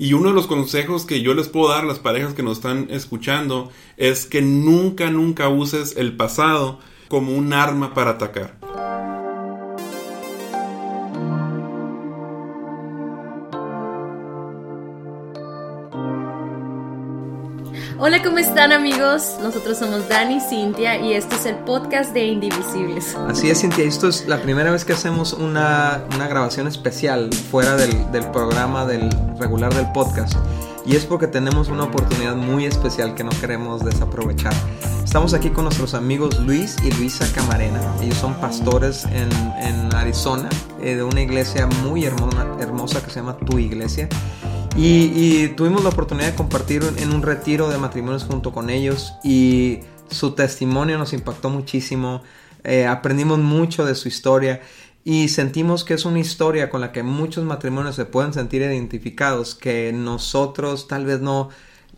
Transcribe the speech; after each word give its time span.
Y 0.00 0.14
uno 0.14 0.30
de 0.30 0.34
los 0.34 0.46
consejos 0.46 1.04
que 1.04 1.20
yo 1.20 1.34
les 1.34 1.48
puedo 1.48 1.68
dar 1.68 1.84
a 1.84 1.86
las 1.86 1.98
parejas 1.98 2.32
que 2.32 2.42
nos 2.42 2.56
están 2.56 2.86
escuchando 2.88 3.70
es 3.98 4.24
que 4.24 4.40
nunca, 4.40 5.10
nunca 5.10 5.50
uses 5.50 5.94
el 5.98 6.16
pasado 6.16 6.78
como 7.08 7.34
un 7.34 7.52
arma 7.52 7.92
para 7.92 8.12
atacar. 8.12 8.69
Hola, 18.02 18.22
¿cómo 18.22 18.38
están 18.38 18.72
amigos? 18.72 19.36
Nosotros 19.42 19.76
somos 19.76 20.08
Dani 20.08 20.40
Cintia 20.40 20.96
y 20.96 21.12
este 21.12 21.36
es 21.36 21.44
el 21.44 21.56
podcast 21.56 22.14
de 22.14 22.24
Indivisibles. 22.24 23.14
Así 23.28 23.50
es, 23.50 23.60
Cintia, 23.60 23.84
esto 23.84 24.08
es 24.08 24.26
la 24.26 24.40
primera 24.40 24.70
vez 24.70 24.86
que 24.86 24.94
hacemos 24.94 25.34
una, 25.34 26.02
una 26.14 26.26
grabación 26.26 26.66
especial 26.66 27.30
fuera 27.30 27.76
del, 27.76 28.10
del, 28.10 28.24
programa 28.30 28.86
del 28.86 29.10
regular 29.38 29.74
del 29.74 29.92
podcast. 29.92 30.32
Y 30.86 30.96
es 30.96 31.04
porque 31.04 31.26
tenemos 31.26 31.68
una 31.68 31.84
oportunidad 31.84 32.36
muy 32.36 32.64
especial 32.64 33.14
que 33.14 33.22
no 33.22 33.32
queremos 33.38 33.84
desaprovechar. 33.84 34.54
Estamos 35.04 35.34
aquí 35.34 35.50
con 35.50 35.64
nuestros 35.64 35.92
amigos 35.92 36.40
Luis 36.40 36.78
y 36.82 36.90
Luisa 36.92 37.30
Camarena. 37.34 37.82
Ellos 38.00 38.16
son 38.16 38.32
pastores 38.40 39.04
en, 39.12 39.30
en 39.58 39.94
Arizona 39.94 40.48
eh, 40.80 40.94
de 40.94 41.02
una 41.02 41.20
iglesia 41.20 41.66
muy 41.84 42.06
hermosa, 42.06 42.46
hermosa 42.60 43.04
que 43.04 43.10
se 43.10 43.16
llama 43.16 43.36
Tu 43.36 43.58
Iglesia. 43.58 44.08
Y, 44.76 45.12
y, 45.14 45.48
tuvimos 45.56 45.82
la 45.82 45.90
oportunidad 45.90 46.28
de 46.28 46.34
compartir 46.34 46.82
en 46.96 47.12
un 47.12 47.22
retiro 47.22 47.68
de 47.68 47.78
matrimonios 47.78 48.24
junto 48.24 48.52
con 48.52 48.70
ellos 48.70 49.14
y 49.24 49.80
su 50.10 50.32
testimonio 50.32 50.98
nos 50.98 51.12
impactó 51.12 51.50
muchísimo, 51.50 52.22
eh, 52.64 52.86
aprendimos 52.86 53.38
mucho 53.38 53.84
de 53.84 53.94
su 53.94 54.08
historia 54.08 54.60
y 55.04 55.28
sentimos 55.28 55.84
que 55.84 55.94
es 55.94 56.04
una 56.04 56.18
historia 56.18 56.68
con 56.68 56.80
la 56.80 56.92
que 56.92 57.02
muchos 57.02 57.44
matrimonios 57.44 57.96
se 57.96 58.04
pueden 58.04 58.32
sentir 58.34 58.62
identificados, 58.62 59.54
que 59.54 59.92
nosotros 59.92 60.88
tal 60.88 61.06
vez 61.06 61.20
no, 61.20 61.48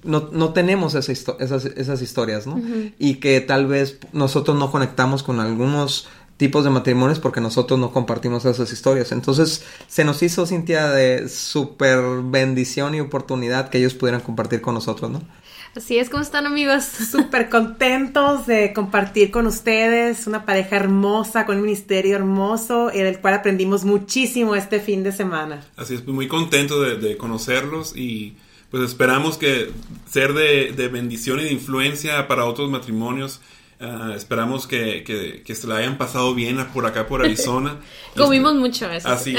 no, 0.05 0.29
no 0.33 0.53
tenemos 0.53 0.95
esa 0.95 1.13
esas, 1.13 1.65
esas, 1.65 2.03
historias, 2.03 2.47
¿no? 2.47 2.55
Uh 2.55 2.59
-huh. 2.59 2.95
Y 2.99 3.15
que 3.17 3.41
tal 3.41 3.67
vez 3.67 3.99
nosotros 4.13 4.57
no 4.57 4.71
conectamos 4.71 5.23
con 5.23 5.41
algunos 5.41 6.09
tipos 6.43 6.65
de 6.65 6.71
matrimonios 6.71 7.21
porque 7.21 7.41
nosotros 7.41 7.79
no 7.79 7.93
compartimos 7.93 8.45
esas 8.45 8.73
historias. 8.73 9.13
Entonces 9.13 9.65
se 9.87 10.05
nos 10.05 10.25
hizo, 10.25 10.45
Cintia, 10.45 10.91
de 10.91 11.29
súper 11.29 12.01
bendición 12.25 12.97
y 12.97 13.01
oportunidad 13.01 13.71
que 13.71 13.79
ellos 13.79 13.95
pudieran 13.95 14.23
compartir 14.23 14.61
con 14.61 14.75
nosotros, 14.75 15.09
¿no? 15.09 15.23
Así 15.77 15.99
es, 15.99 16.11
¿cómo 16.11 16.21
están 16.21 16.47
amigos? 16.47 16.83
Súper 17.13 17.49
contentos 17.49 18.49
de 18.49 18.73
compartir 18.73 19.31
con 19.31 19.47
ustedes 19.47 20.27
una 20.27 20.45
pareja 20.45 20.75
hermosa, 20.75 21.47
con 21.47 21.59
un 21.59 21.63
ministerio 21.63 22.17
hermoso, 22.17 22.91
en 22.93 23.07
el 23.07 23.21
cual 23.21 23.35
aprendimos 23.35 23.85
muchísimo 23.85 24.57
este 24.57 24.81
fin 24.81 25.05
de 25.05 25.13
semana. 25.13 25.65
Así 25.77 25.95
es, 25.95 26.05
muy 26.09 26.27
contento 26.27 26.83
de, 26.83 26.97
de 26.97 27.17
conocerlos 27.17 27.97
y 27.97 28.35
pues 28.73 28.83
esperamos 28.83 29.39
que 29.39 29.71
ser 30.11 30.33
de, 30.33 30.73
de 30.73 30.89
bendición 30.89 31.39
y 31.39 31.45
de 31.45 31.53
influencia 31.53 32.27
para 32.27 32.47
otros 32.47 32.69
matrimonios 32.69 33.41
Uh, 33.83 34.13
esperamos 34.13 34.69
que, 34.69 35.03
que, 35.03 35.43
que, 35.45 35.55
se 35.57 35.67
la 35.67 35.77
hayan 35.77 35.99
pasado 35.99 36.37
bien 36.37 36.65
por 36.73 36.87
acá, 36.87 37.09
por 37.09 37.25
Arizona. 37.25 37.79
Comimos 38.17 38.55
mucho 38.55 38.89
eso. 38.89 39.09
Así. 39.09 39.37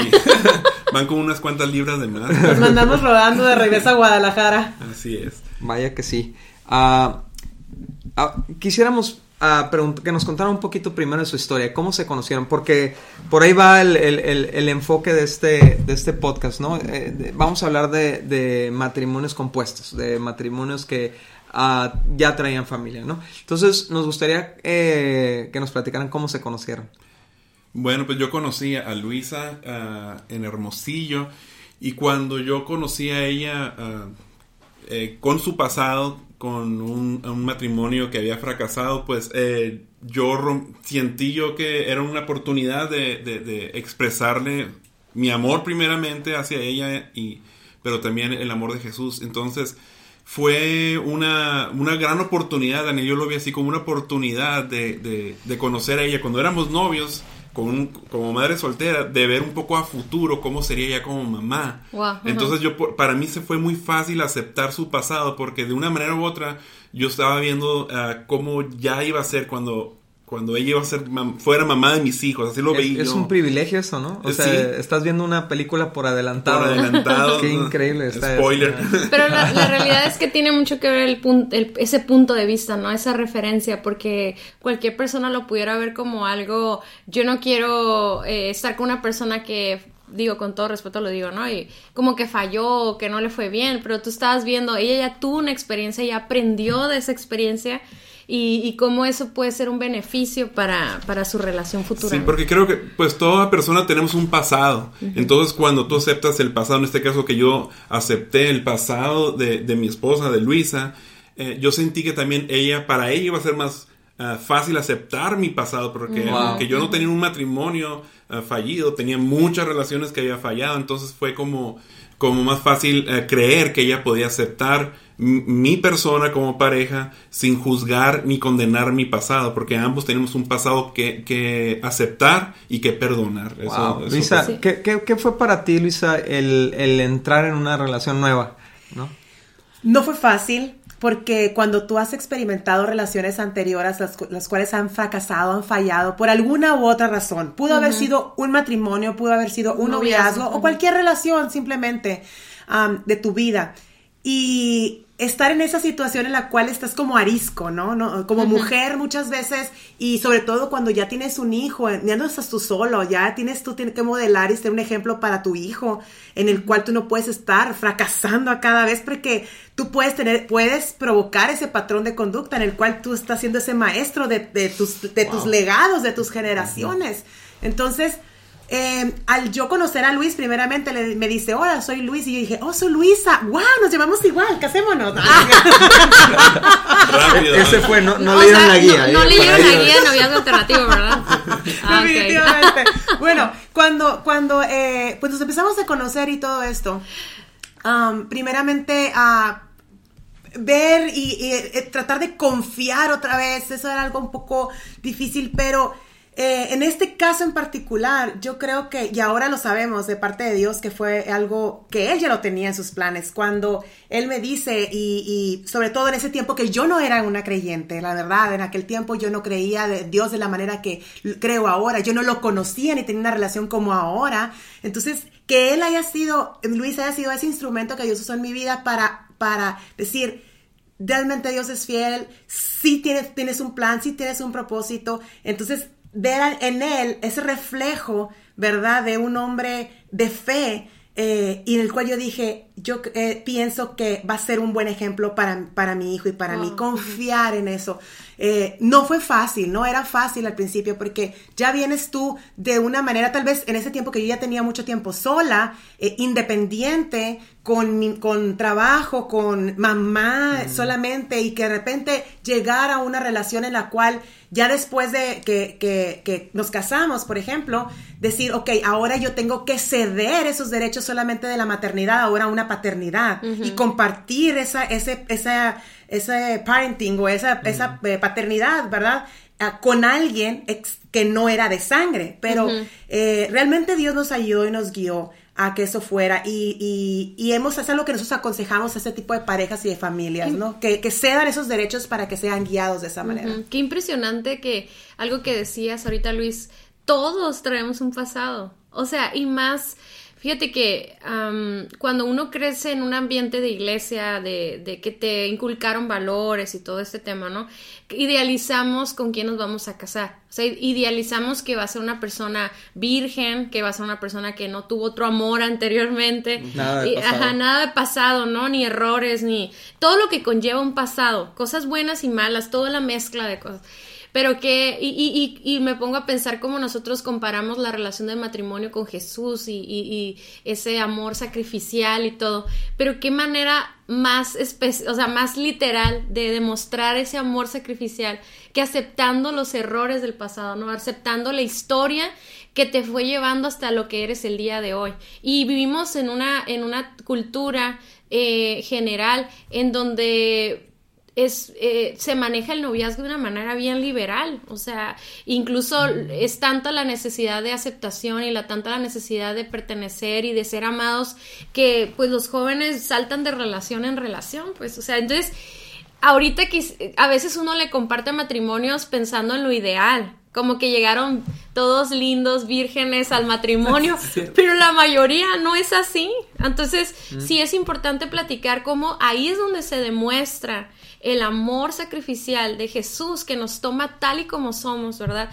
Van 0.92 1.06
con 1.06 1.18
unas 1.18 1.40
cuantas 1.40 1.70
libras 1.70 1.98
de 1.98 2.08
más. 2.08 2.30
Nos 2.30 2.58
mandamos 2.58 3.00
rodando 3.00 3.42
de 3.44 3.54
regreso 3.54 3.88
a 3.88 3.92
Guadalajara. 3.94 4.74
Así 4.92 5.16
es. 5.16 5.42
Vaya 5.60 5.94
que 5.94 6.02
sí. 6.02 6.34
Uh, 6.70 7.20
uh, 8.20 8.58
quisiéramos 8.58 9.22
que 10.02 10.12
nos 10.12 10.24
contara 10.24 10.48
un 10.48 10.60
poquito 10.60 10.94
primero 10.94 11.20
de 11.20 11.26
su 11.26 11.36
historia, 11.36 11.74
cómo 11.74 11.92
se 11.92 12.06
conocieron, 12.06 12.46
porque 12.46 12.96
por 13.30 13.42
ahí 13.42 13.52
va 13.52 13.82
el, 13.82 13.96
el, 13.96 14.18
el, 14.20 14.44
el 14.46 14.68
enfoque 14.68 15.12
de 15.12 15.24
este, 15.24 15.78
de 15.84 15.92
este 15.92 16.12
podcast, 16.12 16.60
¿no? 16.60 16.76
Eh, 16.76 17.12
de, 17.16 17.32
vamos 17.32 17.62
a 17.62 17.66
hablar 17.66 17.90
de, 17.90 18.22
de 18.22 18.70
matrimonios 18.72 19.34
compuestos, 19.34 19.96
de 19.96 20.18
matrimonios 20.18 20.86
que 20.86 21.14
Ya 22.16 22.36
traían 22.36 22.66
familia, 22.66 23.04
¿no? 23.04 23.20
Entonces, 23.40 23.90
nos 23.90 24.06
gustaría 24.06 24.56
eh, 24.62 25.50
que 25.52 25.60
nos 25.60 25.70
platicaran 25.70 26.08
cómo 26.08 26.28
se 26.28 26.40
conocieron. 26.40 26.88
Bueno, 27.72 28.06
pues 28.06 28.18
yo 28.18 28.30
conocí 28.30 28.76
a 28.76 28.94
Luisa 28.94 29.60
uh, 29.66 30.32
en 30.32 30.44
Hermosillo 30.44 31.28
y 31.80 31.92
cuando 31.92 32.38
yo 32.38 32.64
conocí 32.64 33.10
a 33.10 33.24
ella 33.24 33.74
uh, 33.76 34.10
eh, 34.88 35.18
con 35.20 35.40
su 35.40 35.56
pasado, 35.56 36.20
con 36.38 36.80
un, 36.80 37.44
matrimonio 37.44 38.10
que 38.10 38.18
había 38.18 38.38
fracasado, 38.38 39.04
pues 39.04 39.30
eh, 39.34 39.82
yo 40.02 40.38
sentí 40.84 41.32
yo 41.32 41.56
que 41.56 41.90
era 41.90 42.02
una 42.02 42.20
oportunidad 42.20 42.90
de, 42.90 43.16
de, 43.16 43.40
de, 43.40 43.66
expresarle 43.74 44.68
mi 45.14 45.30
amor 45.30 45.64
primeramente 45.64 46.36
hacia 46.36 46.60
ella, 46.60 47.10
y, 47.14 47.40
pero 47.82 48.00
también 48.00 48.32
el 48.32 48.50
amor 48.50 48.74
de 48.74 48.80
Jesús. 48.80 49.22
Entonces, 49.22 49.76
fue 50.24 50.98
una, 50.98 51.70
una 51.70 51.96
gran 51.96 52.18
oportunidad, 52.20 52.84
Daniel, 52.84 53.06
yo 53.06 53.14
lo 53.14 53.26
vi 53.26 53.36
así 53.36 53.52
como 53.52 53.68
una 53.68 53.78
oportunidad 53.78 54.64
de, 54.64 54.98
de, 54.98 55.36
de 55.44 55.58
conocer 55.58 55.98
a 55.98 56.02
ella. 56.02 56.20
Cuando 56.20 56.40
éramos 56.40 56.70
novios, 56.70 57.22
con, 57.52 57.86
como 57.86 58.32
madre 58.32 58.58
soltera, 58.58 59.04
de 59.04 59.26
ver 59.26 59.42
un 59.42 59.50
poco 59.50 59.76
a 59.76 59.84
futuro 59.84 60.40
cómo 60.40 60.62
sería 60.62 60.88
ella 60.88 61.02
como 61.02 61.22
mamá. 61.24 61.86
Wow, 61.92 62.16
Entonces 62.24 62.60
yo, 62.60 62.76
para 62.96 63.14
mí 63.14 63.26
se 63.26 63.40
fue 63.40 63.58
muy 63.58 63.76
fácil 63.76 64.20
aceptar 64.20 64.72
su 64.72 64.90
pasado, 64.90 65.36
porque 65.36 65.64
de 65.64 65.72
una 65.72 65.88
manera 65.88 66.14
u 66.14 66.24
otra 66.24 66.58
yo 66.92 67.08
estaba 67.08 67.38
viendo 67.40 67.84
uh, 67.84 68.26
cómo 68.26 68.68
ya 68.70 69.04
iba 69.04 69.20
a 69.20 69.24
ser 69.24 69.46
cuando 69.46 70.00
cuando 70.24 70.56
ella 70.56 70.70
iba 70.70 70.80
a 70.80 70.84
ser 70.84 71.08
mam 71.08 71.38
fuera 71.38 71.66
mamá 71.66 71.94
de 71.94 72.00
mis 72.00 72.24
hijos, 72.24 72.50
así 72.50 72.62
lo 72.62 72.72
es, 72.72 72.78
veía. 72.78 73.02
Es 73.02 73.10
un 73.10 73.28
privilegio 73.28 73.78
eso, 73.78 74.00
¿no? 74.00 74.20
O 74.24 74.30
¿Sí? 74.30 74.42
sea, 74.42 74.52
estás 74.78 75.02
viendo 75.02 75.22
una 75.22 75.48
película 75.48 75.92
por 75.92 76.06
adelantado. 76.06 76.60
Por 76.60 76.68
adelantado. 76.68 77.40
Qué 77.42 77.52
increíble 77.52 78.08
está 78.08 78.36
Spoiler. 78.36 78.70
Eso. 78.70 79.06
Pero 79.10 79.28
la, 79.28 79.52
la, 79.52 79.68
realidad 79.68 80.06
es 80.06 80.16
que 80.16 80.26
tiene 80.26 80.50
mucho 80.50 80.80
que 80.80 80.88
ver 80.88 81.08
el, 81.08 81.20
punto, 81.20 81.54
el, 81.54 81.74
ese 81.76 82.00
punto 82.00 82.32
de 82.32 82.46
vista, 82.46 82.76
¿no? 82.78 82.90
Esa 82.90 83.12
referencia, 83.12 83.82
porque 83.82 84.36
cualquier 84.60 84.96
persona 84.96 85.28
lo 85.28 85.46
pudiera 85.46 85.76
ver 85.76 85.92
como 85.92 86.26
algo, 86.26 86.80
yo 87.06 87.24
no 87.24 87.38
quiero 87.38 88.24
eh, 88.24 88.48
estar 88.48 88.76
con 88.76 88.84
una 88.86 89.02
persona 89.02 89.42
que 89.42 89.92
digo, 90.08 90.36
con 90.36 90.54
todo 90.54 90.68
respeto 90.68 91.00
lo 91.00 91.10
digo, 91.10 91.32
¿no? 91.32 91.48
Y 91.48 91.68
como 91.92 92.16
que 92.16 92.26
falló, 92.26 92.98
que 92.98 93.08
no 93.08 93.20
le 93.20 93.30
fue 93.30 93.48
bien, 93.48 93.80
pero 93.82 94.00
tú 94.00 94.10
estabas 94.10 94.44
viendo, 94.44 94.76
ella 94.76 95.08
ya 95.08 95.20
tuvo 95.20 95.38
una 95.38 95.50
experiencia 95.50 96.04
y 96.04 96.10
aprendió 96.10 96.88
de 96.88 96.98
esa 96.98 97.12
experiencia 97.12 97.80
y, 98.26 98.62
y, 98.64 98.76
cómo 98.76 99.04
eso 99.04 99.34
puede 99.34 99.52
ser 99.52 99.68
un 99.68 99.78
beneficio 99.78 100.52
para, 100.52 101.00
para 101.06 101.24
su 101.24 101.38
relación 101.38 101.84
futura. 101.84 102.08
Sí, 102.08 102.22
porque 102.24 102.46
creo 102.46 102.66
que 102.66 102.76
pues 102.76 103.18
toda 103.18 103.50
persona 103.50 103.86
tenemos 103.86 104.14
un 104.14 104.28
pasado. 104.28 104.92
Uh 105.00 105.06
-huh. 105.06 105.12
Entonces 105.16 105.52
cuando 105.52 105.86
tú 105.86 105.96
aceptas 105.96 106.40
el 106.40 106.52
pasado, 106.52 106.78
en 106.78 106.84
este 106.86 107.02
caso 107.02 107.24
que 107.24 107.36
yo 107.36 107.68
acepté 107.88 108.48
el 108.48 108.64
pasado 108.64 109.32
de, 109.32 109.58
de 109.58 109.76
mi 109.76 109.88
esposa, 109.88 110.30
de 110.30 110.40
Luisa, 110.40 110.94
eh, 111.36 111.58
yo 111.60 111.72
sentí 111.72 112.02
que 112.02 112.12
también 112.12 112.46
ella, 112.48 112.86
para 112.86 113.10
ella 113.10 113.24
iba 113.24 113.38
a 113.38 113.42
ser 113.42 113.56
más 113.56 113.88
uh, 114.18 114.36
fácil 114.36 114.76
aceptar 114.76 115.36
mi 115.36 115.50
pasado, 115.50 115.92
porque, 115.92 116.22
wow. 116.22 116.50
porque 116.50 116.68
yo 116.68 116.78
no 116.78 116.90
tenía 116.90 117.08
un 117.08 117.18
matrimonio 117.18 118.02
uh, 118.30 118.40
fallido, 118.42 118.94
tenía 118.94 119.18
muchas 119.18 119.66
relaciones 119.66 120.12
que 120.12 120.20
había 120.20 120.38
fallado, 120.38 120.76
entonces 120.76 121.14
fue 121.18 121.34
como, 121.34 121.80
como 122.18 122.44
más 122.44 122.60
fácil 122.60 123.06
eh, 123.08 123.26
creer 123.28 123.72
que 123.72 123.82
ella 123.82 124.04
podía 124.04 124.28
aceptar 124.28 124.92
mi 125.16 125.76
persona 125.76 126.32
como 126.32 126.58
pareja 126.58 127.12
sin 127.30 127.58
juzgar 127.58 128.26
ni 128.26 128.38
condenar 128.38 128.92
mi 128.92 129.04
pasado, 129.04 129.54
porque 129.54 129.76
ambos 129.76 130.04
tenemos 130.04 130.34
un 130.34 130.48
pasado 130.48 130.92
que, 130.92 131.24
que 131.24 131.80
aceptar 131.82 132.54
y 132.68 132.80
que 132.80 132.92
perdonar. 132.92 133.54
Wow. 133.56 133.64
Eso, 133.64 134.00
eso 134.06 134.14
Luisa. 134.14 134.46
¿qué, 134.60 134.82
qué, 134.82 135.02
qué, 135.06 135.16
fue 135.16 135.38
para 135.38 135.64
ti, 135.64 135.78
Luisa, 135.78 136.18
el, 136.18 136.74
el 136.76 137.00
entrar 137.00 137.44
en 137.44 137.54
una 137.54 137.76
relación 137.76 138.20
nueva? 138.20 138.56
¿no? 138.94 139.08
no 139.84 140.02
fue 140.02 140.14
fácil, 140.14 140.74
porque 140.98 141.52
cuando 141.54 141.86
tú 141.86 141.98
has 141.98 142.14
experimentado 142.14 142.86
relaciones 142.86 143.38
anteriores, 143.38 144.00
las, 144.00 144.16
las, 144.30 144.48
cuales 144.48 144.72
han 144.72 144.88
fracasado, 144.88 145.52
han 145.52 145.62
fallado, 145.62 146.16
por 146.16 146.30
alguna 146.30 146.74
u 146.74 146.86
otra 146.86 147.06
razón, 147.06 147.52
pudo 147.52 147.68
uh 147.68 147.74
-huh. 147.74 147.78
haber 147.78 147.92
sido 147.92 148.34
un 148.38 148.50
matrimonio, 148.50 149.14
pudo 149.14 149.34
haber 149.34 149.50
sido 149.50 149.74
un 149.74 149.90
noviazgo, 149.90 150.38
noviazgo 150.38 150.48
uh 150.48 150.52
-huh. 150.54 150.58
o 150.58 150.60
cualquier 150.62 150.94
relación 150.94 151.50
simplemente 151.50 152.22
um, 152.68 153.00
de 153.04 153.16
tu 153.16 153.32
vida. 153.32 153.74
Y 154.22 155.03
estar 155.16 155.52
en 155.52 155.60
esa 155.60 155.78
situación 155.78 156.26
en 156.26 156.32
la 156.32 156.48
cual 156.48 156.68
estás 156.68 156.94
como 156.94 157.16
arisco, 157.16 157.70
¿no? 157.70 157.94
¿no? 157.94 158.26
Como 158.26 158.42
uh 158.42 158.46
-huh. 158.46 158.48
mujer 158.48 158.96
muchas 158.96 159.30
veces 159.30 159.70
y 159.96 160.18
sobre 160.18 160.40
todo 160.40 160.70
cuando 160.70 160.90
ya 160.90 161.08
tienes 161.08 161.38
un 161.38 161.52
hijo, 161.52 161.88
ya 161.88 162.16
no 162.16 162.24
estás 162.24 162.48
tú 162.48 162.58
solo, 162.58 163.02
ya 163.04 163.32
tienes 163.36 163.62
tú 163.62 163.74
tienes 163.74 163.94
que 163.94 164.02
modelar 164.02 164.50
y 164.50 164.56
ser 164.56 164.72
un 164.72 164.80
ejemplo 164.80 165.20
para 165.20 165.44
tu 165.44 165.54
hijo 165.54 166.00
en 166.34 166.48
el 166.48 166.64
cual 166.64 166.82
tú 166.82 166.90
no 166.92 167.06
puedes 167.06 167.28
estar 167.28 167.74
fracasando 167.74 168.50
a 168.50 168.58
cada 168.58 168.84
vez 168.84 169.02
porque 169.04 169.46
tú 169.76 169.92
puedes 169.92 170.16
tener, 170.16 170.48
puedes 170.48 170.92
provocar 170.92 171.48
ese 171.48 171.68
patrón 171.68 172.02
de 172.02 172.16
conducta 172.16 172.56
en 172.56 172.62
el 172.62 172.74
cual 172.74 173.00
tú 173.00 173.14
estás 173.14 173.38
siendo 173.38 173.58
ese 173.60 173.74
maestro 173.74 174.26
de, 174.26 174.40
de 174.40 174.68
tus, 174.68 175.14
de 175.14 175.24
wow. 175.26 175.32
tus 175.32 175.46
legados, 175.46 176.02
de 176.02 176.12
tus 176.12 176.30
generaciones. 176.30 177.24
Entonces, 177.62 178.18
eh, 178.68 179.14
al 179.26 179.52
yo 179.52 179.68
conocer 179.68 180.04
a 180.04 180.12
Luis, 180.12 180.34
primeramente 180.34 180.92
le, 180.92 181.14
me 181.16 181.28
dice, 181.28 181.54
hola, 181.54 181.82
soy 181.82 182.02
Luis. 182.02 182.26
Y 182.26 182.32
yo 182.34 182.40
dije, 182.40 182.58
oh, 182.62 182.72
soy 182.72 182.90
Luisa. 182.90 183.40
¡Wow! 183.44 183.60
Nos 183.82 183.90
llevamos 183.90 184.24
igual, 184.24 184.58
casémonos. 184.58 185.14
Rápido. 187.12 187.54
Ese 187.56 187.80
fue, 187.80 188.00
no, 188.00 188.18
no 188.18 188.38
leyeron 188.38 188.62
sea, 188.62 188.68
la 188.68 188.78
guía. 188.78 189.06
No, 189.08 189.18
no 189.18 189.24
leyeron 189.26 189.60
la 189.60 189.82
guía, 189.82 189.94
noviazgo 190.04 190.36
alternativo, 190.36 190.86
¿verdad? 190.86 191.18
Ah, 191.82 192.02
Definitivamente. 192.02 192.80
Okay. 192.82 193.18
bueno, 193.18 193.50
cuando, 193.72 194.22
cuando 194.22 194.62
eh, 194.62 195.16
pues 195.20 195.32
nos 195.32 195.40
empezamos 195.40 195.78
a 195.78 195.86
conocer 195.86 196.28
y 196.28 196.38
todo 196.38 196.62
esto. 196.62 197.00
um, 197.84 198.28
primeramente 198.28 199.12
a 199.14 199.62
ver 200.56 201.10
y, 201.14 201.36
y, 201.40 201.52
eh, 201.52 201.88
tratar 201.90 202.18
de 202.18 202.36
confiar 202.36 203.12
otra 203.12 203.36
vez. 203.36 203.70
Eso 203.70 203.90
era 203.90 204.02
algo 204.02 204.18
un 204.18 204.30
poco 204.30 204.70
difícil, 205.02 205.52
pero 205.56 205.94
eh, 206.36 206.68
en 206.70 206.82
este 206.82 207.16
caso 207.16 207.44
en 207.44 207.52
particular, 207.52 208.40
yo 208.40 208.58
creo 208.58 208.90
que, 208.90 209.10
y 209.12 209.20
ahora 209.20 209.48
lo 209.48 209.56
sabemos 209.56 210.08
de 210.08 210.16
parte 210.16 210.42
de 210.42 210.54
Dios, 210.54 210.78
que 210.80 210.90
fue 210.90 211.30
algo 211.30 211.86
que 211.90 212.10
Él 212.10 212.18
ya 212.18 212.28
lo 212.28 212.40
tenía 212.40 212.68
en 212.68 212.74
sus 212.74 212.90
planes. 212.90 213.30
Cuando 213.30 213.84
Él 214.08 214.26
me 214.26 214.40
dice, 214.40 214.88
y, 214.90 215.64
sobre 215.66 215.90
todo 215.90 216.08
en 216.08 216.14
ese 216.14 216.30
tiempo 216.30 216.56
que 216.56 216.70
yo 216.70 216.88
no 216.88 216.98
era 216.98 217.22
una 217.22 217.44
creyente, 217.44 218.02
la 218.02 218.14
verdad, 218.14 218.52
en 218.52 218.62
aquel 218.62 218.84
tiempo 218.84 219.14
yo 219.14 219.30
no 219.30 219.44
creía 219.44 219.86
de 219.86 220.04
Dios 220.04 220.32
de 220.32 220.38
la 220.38 220.48
manera 220.48 220.82
que 220.82 221.04
creo 221.40 221.68
ahora, 221.68 222.00
yo 222.00 222.12
no 222.12 222.22
lo 222.22 222.40
conocía 222.40 222.96
ni 222.96 223.04
tenía 223.04 223.20
una 223.20 223.30
relación 223.30 223.68
como 223.68 223.92
ahora. 223.92 224.52
Entonces, 224.82 225.28
que 225.46 225.72
Él 225.72 225.82
haya 225.82 226.02
sido, 226.02 226.58
Luis 226.64 226.98
haya 226.98 227.12
sido 227.12 227.30
ese 227.30 227.46
instrumento 227.46 227.96
que 227.96 228.04
Dios 228.04 228.20
usó 228.20 228.34
en 228.34 228.42
mi 228.42 228.52
vida 228.52 228.82
para, 228.82 229.28
para 229.38 229.78
decir, 229.96 230.42
realmente 230.98 231.50
Dios 231.50 231.68
es 231.68 231.86
fiel, 231.86 232.26
sí 232.46 233.00
tienes, 233.00 233.34
tienes 233.36 233.60
un 233.60 233.74
plan, 233.74 234.02
sí 234.02 234.12
tienes 234.12 234.40
un 234.40 234.50
propósito. 234.50 235.20
Entonces, 235.44 235.88
ver 236.14 236.56
en 236.60 236.82
él 236.82 237.18
ese 237.22 237.40
reflejo, 237.40 238.30
¿verdad? 238.56 239.02
De 239.02 239.18
un 239.18 239.36
hombre 239.36 239.90
de 240.10 240.28
fe 240.28 240.88
eh, 241.16 241.62
y 241.64 241.74
en 241.76 241.80
el 241.80 241.92
cual 241.92 242.08
yo 242.08 242.16
dije, 242.16 242.68
yo 242.76 243.00
eh, 243.14 243.42
pienso 243.44 243.96
que 243.96 244.22
va 244.28 244.34
a 244.34 244.38
ser 244.38 244.58
un 244.60 244.72
buen 244.72 244.88
ejemplo 244.88 245.34
para, 245.34 245.68
para 245.74 245.94
mi 245.94 246.14
hijo 246.14 246.28
y 246.28 246.32
para 246.32 246.56
mí, 246.56 246.72
confiar 246.76 247.54
en 247.54 247.68
eso. 247.68 247.98
Eh, 248.36 248.76
no 248.80 249.04
fue 249.04 249.20
fácil, 249.20 249.70
no 249.70 249.86
era 249.86 250.04
fácil 250.04 250.44
al 250.46 250.56
principio 250.56 250.98
porque 250.98 251.34
ya 251.56 251.70
vienes 251.70 252.10
tú 252.10 252.36
de 252.56 252.80
una 252.80 253.00
manera, 253.00 253.30
tal 253.30 253.44
vez 253.44 253.62
en 253.68 253.76
ese 253.76 253.92
tiempo 253.92 254.10
que 254.10 254.20
yo 254.20 254.26
ya 254.26 254.40
tenía 254.40 254.62
mucho 254.64 254.84
tiempo 254.84 255.12
sola, 255.12 255.74
independiente, 256.18 257.40
con, 257.64 258.16
con 258.16 258.58
trabajo, 258.58 259.26
con 259.26 259.74
mamá 259.78 260.68
solamente 260.68 261.40
y 261.40 261.52
que 261.52 261.62
de 261.62 261.70
repente 261.70 262.24
llegar 262.44 262.90
a 262.90 262.98
una 262.98 263.20
relación 263.20 263.64
en 263.64 263.72
la 263.72 263.88
cual 263.88 264.20
ya 264.50 264.68
después 264.68 265.12
de 265.12 265.40
que, 265.44 265.78
que, 265.80 266.20
que, 266.24 266.50
nos 266.52 266.70
casamos, 266.70 267.24
por 267.24 267.38
ejemplo, 267.38 267.88
decir, 268.20 268.52
ok, 268.52 268.70
ahora 268.84 269.16
yo 269.16 269.32
tengo 269.32 269.64
que 269.64 269.78
ceder 269.78 270.46
esos 270.46 270.70
derechos 270.70 271.04
solamente 271.04 271.46
de 271.46 271.56
la 271.56 271.64
maternidad, 271.64 272.20
ahora 272.20 272.46
una 272.46 272.63
paternidad, 272.68 273.42
y 273.42 273.70
compartir 273.72 274.58
esa, 274.58 274.84
ese, 274.84 275.24
esa, 275.28 275.82
ese 276.08 276.62
parenting 276.64 277.18
o 277.18 277.28
esa, 277.28 277.60
esa 277.64 278.00
eh, 278.04 278.18
paternidad, 278.18 278.88
¿verdad? 278.90 279.26
Ah, 279.60 279.78
con 279.80 280.04
alguien 280.04 280.64
que 281.10 281.24
no 281.24 281.48
era 281.48 281.68
de 281.68 281.78
sangre, 281.78 282.38
pero 282.40 282.68
eh, 283.08 283.48
realmente 283.50 283.94
Dios 283.94 284.14
nos 284.14 284.32
ayudó 284.32 284.66
y 284.66 284.70
nos 284.70 284.90
guió 284.90 285.30
a 285.54 285.74
que 285.74 285.84
eso 285.84 286.00
fuera. 286.00 286.42
Y, 286.44 286.76
y, 286.80 287.34
y 287.42 287.52
hemos, 287.52 287.78
es 287.78 287.88
algo 287.88 288.04
que 288.04 288.12
nosotros 288.12 288.36
aconsejamos 288.36 288.96
a 288.96 288.98
ese 288.98 289.12
tipo 289.12 289.32
de 289.32 289.40
parejas 289.40 289.84
y 289.84 289.88
de 289.88 289.96
familias, 289.96 290.50
¿no? 290.50 290.80
Que, 290.80 291.00
que 291.00 291.12
cedan 291.12 291.46
esos 291.46 291.68
derechos 291.68 292.08
para 292.08 292.26
que 292.26 292.36
sean 292.36 292.64
guiados 292.64 293.02
de 293.02 293.06
esa 293.06 293.22
manera. 293.22 293.54
Qué 293.70 293.78
impresionante 293.78 294.60
que 294.60 294.88
algo 295.16 295.42
que 295.42 295.54
decías 295.54 296.04
ahorita, 296.04 296.32
Luis, 296.32 296.70
todos 297.04 297.62
traemos 297.62 298.00
un 298.00 298.12
pasado. 298.12 298.74
O 298.90 299.06
sea, 299.06 299.30
y 299.34 299.46
más 299.46 299.96
Fíjate 300.44 300.72
que 300.72 301.16
cuando 301.96 302.26
uno 302.26 302.50
crece 302.50 302.92
en 302.92 303.02
un 303.02 303.14
ambiente 303.14 303.62
de 303.62 303.70
iglesia, 303.70 304.42
de, 304.42 304.78
de, 304.84 305.00
que 305.00 305.10
te 305.10 305.46
inculcaron 305.46 306.06
valores 306.06 306.74
y 306.74 306.84
todo 306.84 307.00
este 307.00 307.18
tema, 307.18 307.48
¿no? 307.48 307.66
Idealizamos 308.10 309.14
con 309.14 309.32
quién 309.32 309.46
nos 309.46 309.56
vamos 309.56 309.88
a 309.88 309.96
casar. 309.96 310.40
O 310.50 310.52
sea, 310.52 310.66
idealizamos 310.66 311.62
que 311.62 311.76
va 311.76 311.84
a 311.84 311.88
ser 311.88 312.02
una 312.02 312.20
persona 312.20 312.70
virgen, 312.92 313.70
que 313.70 313.80
va 313.80 313.88
a 313.88 313.94
ser 313.94 314.04
una 314.04 314.20
persona 314.20 314.54
que 314.54 314.68
no 314.68 314.84
tuvo 314.84 315.04
otro 315.04 315.24
amor 315.24 315.62
anteriormente. 315.62 316.62
Nada 316.74 317.04
de 317.04 317.14
pasado. 317.14 317.36
Ajá, 317.36 317.52
nada 317.54 317.86
de 317.86 317.92
pasado, 317.94 318.44
¿no? 318.44 318.68
Ni 318.68 318.84
errores, 318.84 319.42
ni 319.42 319.72
todo 319.98 320.18
lo 320.18 320.28
que 320.28 320.42
conlleva 320.42 320.78
un 320.78 320.94
pasado. 320.94 321.54
Cosas 321.54 321.86
buenas 321.86 322.22
y 322.22 322.28
malas, 322.28 322.70
toda 322.70 322.90
la 322.90 323.00
mezcla 323.00 323.46
de 323.46 323.60
cosas 323.60 323.80
pero 324.34 324.58
que, 324.58 324.98
y, 325.00 325.10
y, 325.10 325.60
y, 325.62 325.78
me 325.78 325.94
pongo 325.94 326.16
a 326.16 326.26
pensar 326.26 326.58
cómo 326.58 326.80
nosotros 326.80 327.22
comparamos 327.22 327.78
la 327.78 327.92
relación 327.92 328.26
del 328.26 328.36
matrimonio 328.40 328.90
con 328.90 329.06
Jesús 329.06 329.68
y, 329.68 329.76
y 329.78 330.42
ese 330.64 330.98
amor 330.98 331.36
sacrificial 331.36 332.26
y 332.26 332.32
todo, 332.32 332.66
pero 332.96 333.20
qué 333.20 333.30
manera 333.30 333.94
más, 334.08 334.58
o 335.06 335.14
sea, 335.14 335.28
más 335.28 335.56
literal 335.56 336.24
de 336.30 336.50
demostrar 336.50 337.16
ese 337.16 337.38
amor 337.38 337.68
sacrificial 337.68 338.40
que 338.72 338.82
aceptando 338.82 339.52
los 339.52 339.72
errores 339.72 340.20
del 340.20 340.34
pasado, 340.34 340.74
¿no? 340.74 340.90
Aceptando 340.90 341.52
la 341.52 341.62
historia 341.62 342.24
que 342.74 342.86
te 342.86 343.04
fue 343.04 343.26
llevando 343.26 343.68
hasta 343.68 343.92
lo 343.92 344.08
que 344.08 344.24
eres 344.24 344.44
el 344.44 344.56
día 344.56 344.80
de 344.80 344.94
hoy. 344.94 345.12
Y 345.42 345.64
vivimos 345.64 346.16
en 346.16 346.28
una, 346.28 346.64
en 346.66 346.82
una 346.82 347.14
cultura 347.22 348.00
eh, 348.30 348.82
general 348.82 349.48
en 349.70 349.92
donde 349.92 350.90
es, 351.36 351.72
eh, 351.80 352.14
se 352.18 352.34
maneja 352.34 352.72
el 352.72 352.82
noviazgo 352.82 353.22
de 353.22 353.28
una 353.28 353.38
manera 353.38 353.74
bien 353.74 354.00
liberal, 354.00 354.60
o 354.68 354.76
sea, 354.76 355.16
incluso 355.46 356.06
es 356.06 356.60
tanta 356.60 356.92
la 356.92 357.04
necesidad 357.04 357.62
de 357.62 357.72
aceptación 357.72 358.42
y 358.42 358.50
la 358.50 358.66
tanta 358.66 358.90
la 358.90 358.98
necesidad 358.98 359.54
de 359.54 359.64
pertenecer 359.64 360.44
y 360.44 360.52
de 360.52 360.64
ser 360.64 360.84
amados 360.84 361.36
que 361.72 362.12
pues 362.16 362.30
los 362.30 362.48
jóvenes 362.48 363.02
saltan 363.04 363.42
de 363.42 363.50
relación 363.50 364.04
en 364.04 364.16
relación, 364.16 364.72
pues, 364.78 364.96
o 364.98 365.02
sea, 365.02 365.18
entonces, 365.18 365.52
ahorita 366.20 366.66
que 366.66 367.14
a 367.16 367.28
veces 367.28 367.56
uno 367.56 367.74
le 367.74 367.90
comparte 367.90 368.32
matrimonios 368.32 369.06
pensando 369.06 369.54
en 369.54 369.64
lo 369.64 369.72
ideal, 369.72 370.36
como 370.54 370.78
que 370.78 370.90
llegaron 370.90 371.44
todos 371.72 372.12
lindos, 372.12 372.68
vírgenes 372.68 373.32
al 373.32 373.44
matrimonio, 373.44 374.16
pero 374.54 374.74
la 374.74 374.92
mayoría 374.92 375.56
no 375.60 375.74
es 375.74 375.92
así. 375.92 376.32
Entonces, 376.60 377.12
sí 377.40 377.60
es 377.60 377.74
importante 377.74 378.28
platicar 378.28 378.84
cómo 378.84 379.18
ahí 379.20 379.48
es 379.48 379.58
donde 379.58 379.82
se 379.82 379.96
demuestra 379.96 380.90
el 381.18 381.42
amor 381.42 381.92
sacrificial 381.92 382.78
de 382.78 382.86
Jesús 382.86 383.44
que 383.44 383.56
nos 383.56 383.80
toma 383.80 384.20
tal 384.20 384.38
y 384.38 384.44
como 384.44 384.72
somos, 384.72 385.18
¿verdad? 385.18 385.50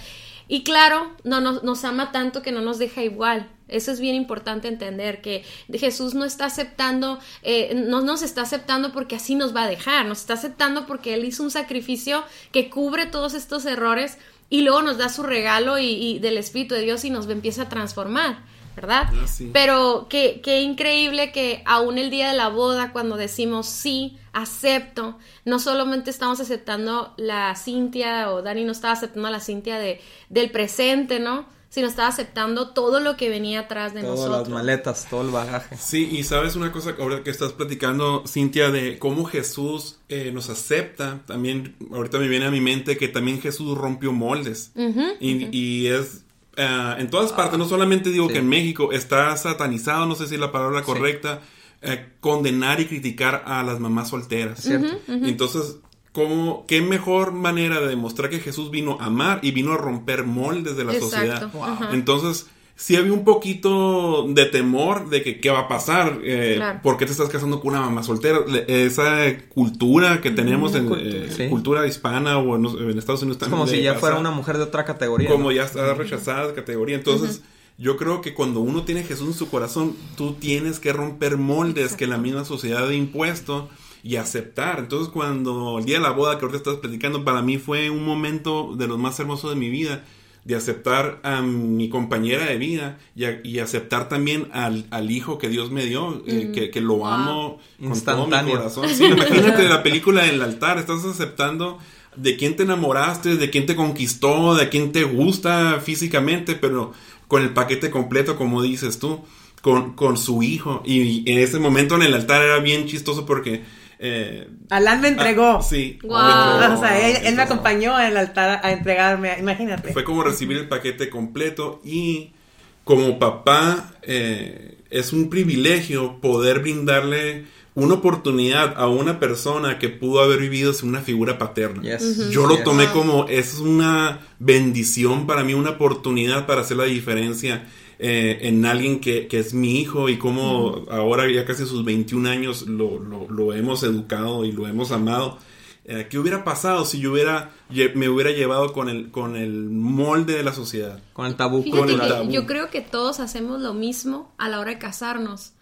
Y 0.48 0.63
claro, 0.63 1.15
no 1.24 1.42
nos, 1.42 1.83
ama 1.83 2.12
tanto 2.12 2.44
que 2.44 2.51
no 2.51 2.62
nos 2.62 2.77
deja 2.77 3.01
igual. 3.01 3.50
Eso 3.69 3.92
es 3.92 4.01
bien 4.01 4.15
importante 4.15 4.68
entender, 4.68 5.21
que 5.21 5.44
Jesús 5.71 6.13
no 6.13 6.25
está 6.25 6.45
aceptando, 6.45 7.19
eh, 7.42 7.74
no 7.88 8.01
nos 8.01 8.21
está 8.21 8.42
aceptando 8.42 8.92
porque 8.92 9.15
así 9.15 9.33
nos 9.33 9.56
va 9.56 9.63
a 9.63 9.68
dejar, 9.68 10.06
nos 10.06 10.19
está 10.19 10.33
aceptando 10.33 10.86
porque 10.86 11.13
Él 11.13 11.24
hizo 11.24 11.42
un 11.42 11.51
sacrificio 11.51 12.24
que 12.51 12.69
cubre 12.69 13.06
todos 13.06 13.33
estos 13.33 13.65
errores 13.65 14.18
y 14.51 14.62
luego 14.62 14.83
nos 14.83 14.98
da 14.98 15.09
su 15.09 15.24
regalo 15.24 15.80
y, 15.80 16.19
del 16.19 16.38
Espíritu 16.38 16.75
de 16.75 16.81
Dios 16.81 17.03
y 17.06 17.09
nos 17.09 17.27
empieza 17.27 17.63
a 17.63 17.69
transformar. 17.69 18.44
¿verdad? 18.75 19.09
Ah, 19.12 19.25
Pero 19.51 20.07
qué, 20.09 20.39
qué 20.42 20.62
increíble 20.62 21.31
que 21.33 21.62
aún 21.65 21.98
el 21.98 22.09
día 22.09 22.30
de 22.30 22.38
la 22.38 22.48
boda, 22.48 22.92
cuando 22.94 23.18
decimos 23.18 23.68
sí, 23.68 24.18
acepto, 24.31 25.17
no 25.43 25.60
solamente 25.60 26.10
estamos 26.10 26.39
aceptando 26.39 27.13
la 27.17 27.53
Cintia 27.55 28.31
o 28.31 28.41
Dani 28.41 28.63
no 28.63 28.72
estaba 28.72 28.93
aceptando 28.93 29.29
la 29.29 29.41
Cintia 29.41 29.77
de, 29.77 30.00
del 30.29 30.51
presente, 30.51 31.20
¿no? 31.20 31.46
Sino 31.72 31.88
estaba 31.88 32.10
aceptando 32.10 32.72
todo 32.74 33.00
lo 33.00 33.16
que 33.18 33.30
venía 33.30 33.62
atrás 33.62 33.94
de 33.94 34.01
Todas 34.01 34.18
nosotros. 34.20 34.40
las 34.42 34.50
maletas, 34.50 35.08
todo 35.10 35.22
el 35.22 35.30
bagaje. 35.32 35.78
Sí, 35.78 36.08
y 36.12 36.24
sabes 36.25 36.56
una 36.56 36.72
cosa, 36.72 36.96
ahora 37.00 37.24
que 37.24 37.30
estás 37.32 37.54
platicando, 37.54 38.24
Cintia, 38.28 38.70
de 38.72 39.00
cómo 39.00 39.24
Jesús 39.25 39.98
eh, 40.10 40.32
nos 40.34 40.50
acepta, 40.50 41.22
también 41.25 41.75
ahorita 41.92 42.20
me 42.20 42.28
viene 42.28 42.46
a 42.46 42.51
mi 42.51 42.60
mente 42.62 42.98
que 42.98 43.08
también 43.08 43.42
Jesús 43.42 43.75
rompió 43.78 44.12
moldes. 44.12 44.72
y, 45.20 45.48
y 45.58 45.88
es 45.88 46.25
Uh, 46.58 47.00
en 47.00 47.10
todas 47.10 47.32
partes, 47.32 47.58
no 47.58 47.66
solamente 47.66 48.10
digo 48.10 48.28
Sí. 48.28 48.34
que 48.34 48.40
en 48.40 48.50
México 48.50 48.92
está 48.92 49.36
satanizado, 49.38 50.06
no 50.06 50.16
sé 50.16 50.28
si 50.28 50.34
es 50.36 50.40
la 50.42 50.51
palabra 50.51 50.84
correcta, 50.84 51.40
eh, 51.82 52.10
condenar 52.20 52.82
y 52.82 52.88
criticar 52.88 53.44
a 53.48 53.63
las 53.63 53.80
mamás 53.80 54.10
solteras. 54.10 54.60
Cierto. 54.62 55.00
Entonces, 55.08 55.78
¿cómo, 56.12 56.65
¿qué 56.68 56.82
mejor 56.82 57.32
manera 57.32 57.80
de 57.80 57.88
demostrar 57.88 58.30
que 58.30 58.39
Jesús 58.39 58.72
vino 58.72 58.98
a 59.00 59.06
amar 59.06 59.39
y 59.41 59.51
vino 59.51 59.74
a 59.74 59.77
romper 59.77 60.24
moldes 60.25 60.75
de 60.77 60.84
la 60.84 60.94
Exacto. 60.94 61.15
sociedad? 61.51 61.51
Entonces, 61.94 62.48
sí 62.75 62.96
había 62.96 63.13
un 63.13 63.24
poquito 63.24 64.25
de 64.27 64.46
temor 64.46 65.10
de 65.10 65.22
que 65.24 65.39
qué 65.39 65.50
va 65.51 65.60
a 65.62 65.68
pasar, 65.68 66.20
eh, 66.24 66.53
Claro. 66.58 66.80
por 66.82 66.98
qué 66.98 67.06
te 67.06 67.12
estás 67.12 67.30
casando 67.30 67.60
con 67.60 67.72
una 67.74 67.82
mamá 67.82 68.01
soltera, 68.03 68.39
Le- 68.48 68.86
esa 68.86 69.20
cultura 69.50 70.20
que 70.22 70.32
tenemos 70.32 70.74
en 70.75 70.88
cultura, 70.88 71.10
eh, 71.10 71.30
sí. 71.36 71.48
cultura 71.48 71.88
hispana 71.88 72.38
o 72.39 72.56
en, 72.56 72.65
Estados 72.98 73.22
Unidos 73.22 73.36
Es 73.38 73.39
también. 73.41 73.60
como 73.60 73.68
si 73.72 73.82
ya 73.82 73.96
fuera 73.96 74.18
una 74.18 74.32
mujer 74.32 74.58
de 74.58 74.63
otra 74.63 74.84
categoría. 74.84 75.30
como 75.30 75.46
¿no? 75.46 75.51
ya 75.51 75.63
está 75.63 75.94
rechazada 75.94 76.48
de 76.48 76.53
categoría. 76.56 76.96
Entonces, 76.96 77.44
yo 77.77 77.98
creo 77.98 78.22
que 78.22 78.34
cuando 78.34 78.60
uno 78.60 78.84
tiene 78.84 79.01
a 79.01 79.03
Jesús 79.03 79.27
en 79.27 79.34
su 79.34 79.50
corazón, 79.50 79.96
tú 80.18 80.34
tienes 80.34 80.80
que 80.80 80.91
romper 80.94 81.38
moldes 81.38 81.94
que 81.96 82.06
la 82.08 82.18
misma 82.18 82.46
sociedad 82.46 82.88
ha 82.88 82.94
impuesto 82.94 83.70
y 84.03 84.15
aceptar. 84.15 84.79
Entonces, 84.79 85.10
cuando 85.10 85.77
el 85.79 85.86
día 85.86 85.98
de 85.98 86.03
la 86.03 86.12
boda 86.12 86.38
que 86.38 86.46
ahorita 86.46 86.58
estás 86.58 86.77
platicando, 86.77 87.24
para 87.24 87.41
mí 87.41 87.58
fue 87.58 87.89
un 87.89 88.03
momento 88.05 88.74
de 88.77 88.88
los 88.88 88.98
más 88.98 89.20
hermosos 89.20 89.51
de 89.51 89.55
mi 89.55 89.70
vida, 89.70 90.03
de 90.43 90.55
aceptar 90.55 91.20
a 91.24 91.41
mi 91.43 91.88
compañera 91.89 92.46
de 92.46 92.58
vida 92.58 92.98
y, 93.15 93.25
a- 93.25 93.41
y 93.43 93.60
aceptar 93.60 94.10
también 94.10 94.48
al, 94.53 94.88
al 94.89 95.12
hijo 95.12 95.38
que 95.38 95.50
Dios 95.50 95.70
me 95.70 95.86
dio, 95.86 96.24
eh, 96.25 96.51
que, 96.51 96.72
que 96.72 96.81
lo 96.81 97.05
amo 97.05 97.60
con 97.79 97.93
todo 98.15 98.25
mi 98.25 98.31
corazón. 98.58 98.89
Sí, 98.89 99.05
imagínate 99.05 99.70
la 99.70 99.84
película 99.84 100.24
del 100.24 100.41
altar, 100.41 100.79
estás 100.79 101.05
aceptando 101.05 101.77
de 102.15 102.38
quién 102.38 102.55
te 102.55 102.63
enamoraste, 102.63 103.36
de 103.38 103.50
quién 103.51 103.67
te 103.67 103.75
conquistó, 103.75 104.55
de 104.55 104.67
quién 104.70 104.91
te 104.91 105.03
gusta 105.03 105.79
físicamente, 105.79 106.55
pero 106.55 106.91
con 107.27 107.43
el 107.43 107.51
paquete 107.53 107.91
completo, 107.91 108.36
como 108.36 108.63
dices 108.63 108.98
tú. 108.98 109.22
con, 109.62 109.93
con 109.93 110.17
su 110.17 110.41
hijo. 110.41 110.81
Y, 110.86 111.29
en 111.31 111.38
ese 111.38 111.60
momento 111.60 111.93
en 111.96 112.01
el 112.01 112.15
altar 112.15 112.41
era 112.41 112.58
bien 112.60 112.88
chistoso 112.88 113.27
porque... 113.27 113.62
Eh, 114.03 114.48
Alan 114.72 115.00
me 115.00 115.10
entregó. 115.10 115.60
ah, 115.60 115.62
sí. 115.62 116.00
Wow. 116.01 116.12
O 116.12 116.79
sea, 116.79 117.08
él, 117.08 117.17
él 117.24 117.36
me 117.36 117.43
acompañó 117.43 118.00
en 118.00 118.08
el 118.08 118.17
altar 118.17 118.60
a 118.63 118.72
entregarme, 118.72 119.38
imagínate. 119.39 119.93
Fue 119.93 120.03
como 120.03 120.24
recibir 120.24 120.58
el 120.58 120.67
paquete 120.67 121.08
completo 121.10 121.79
y 121.86 122.31
como 122.84 123.20
papá 123.20 123.93
eh, 124.01 124.79
es 124.89 125.13
un 125.13 125.29
privilegio 125.29 126.20
poder 126.20 126.60
brindarle 126.62 127.46
una 127.75 127.93
oportunidad 127.93 128.74
a 128.75 128.88
una 128.88 129.20
persona 129.20 129.77
que 129.77 129.89
pudo 129.89 130.22
haber 130.22 130.39
vivido 130.39 130.74
sin 130.74 130.89
una 130.89 131.01
figura 131.01 131.38
paterna. 131.38 131.84
Yes. 131.84 132.31
Yo 132.31 132.48
lo 132.48 132.63
tomé 132.63 132.88
como 132.88 133.27
es 133.27 133.60
una 133.60 134.20
bendición 134.39 135.27
para 135.27 135.43
mí, 135.43 135.53
una 135.53 135.72
oportunidad 135.72 136.48
para 136.48 136.62
hacer 136.62 136.77
la 136.77 136.86
diferencia 136.86 137.67
eh, 138.03 138.39
en 138.48 138.65
alguien 138.65 139.00
que, 139.00 139.27
que 139.27 139.38
es 139.39 139.53
mi 139.53 139.79
hijo 139.79 140.10
y 140.10 140.17
como 140.17 140.86
ahora 140.89 141.29
ya 141.31 141.46
casi 141.46 141.63
a 141.63 141.65
sus 141.67 141.86
21 141.86 142.27
años 142.29 142.63
lo, 142.63 142.98
lo- 143.00 143.29
lo 143.29 143.53
hemos 143.53 143.84
educado 143.84 144.43
y 144.43 144.51
lo 144.51 144.67
hemos 144.67 144.91
amado. 144.91 145.38
Eh, 145.86 146.08
¿Qué 146.10 146.17
hubiera 146.20 146.43
pasado 146.43 146.86
si 146.86 147.00
yo 147.00 147.12
hubiera 147.12 147.51
me 147.96 148.08
hubiera 148.10 148.31
llevado 148.31 148.72
con 148.74 148.88
el, 148.89 149.10
con 149.12 149.36
el 149.36 149.70
molde 149.70 150.34
de 150.36 150.43
la 150.43 150.53
sociedad? 150.53 151.00
Con 151.13 151.25
el 151.27 151.36
tabú 151.36 151.63
Con 151.70 151.89
el 151.89 152.00
tabú. 152.00 152.31
yo 152.31 152.46
creo 152.46 152.70
que 152.70 152.81
todos 152.81 153.20
hacemos 153.20 153.62
lo 153.62 153.74
mismo 153.74 154.34
a 154.38 154.48
la 154.50 154.60
hora 154.60 154.72
de 154.72 154.77
casarnos, 154.79 155.53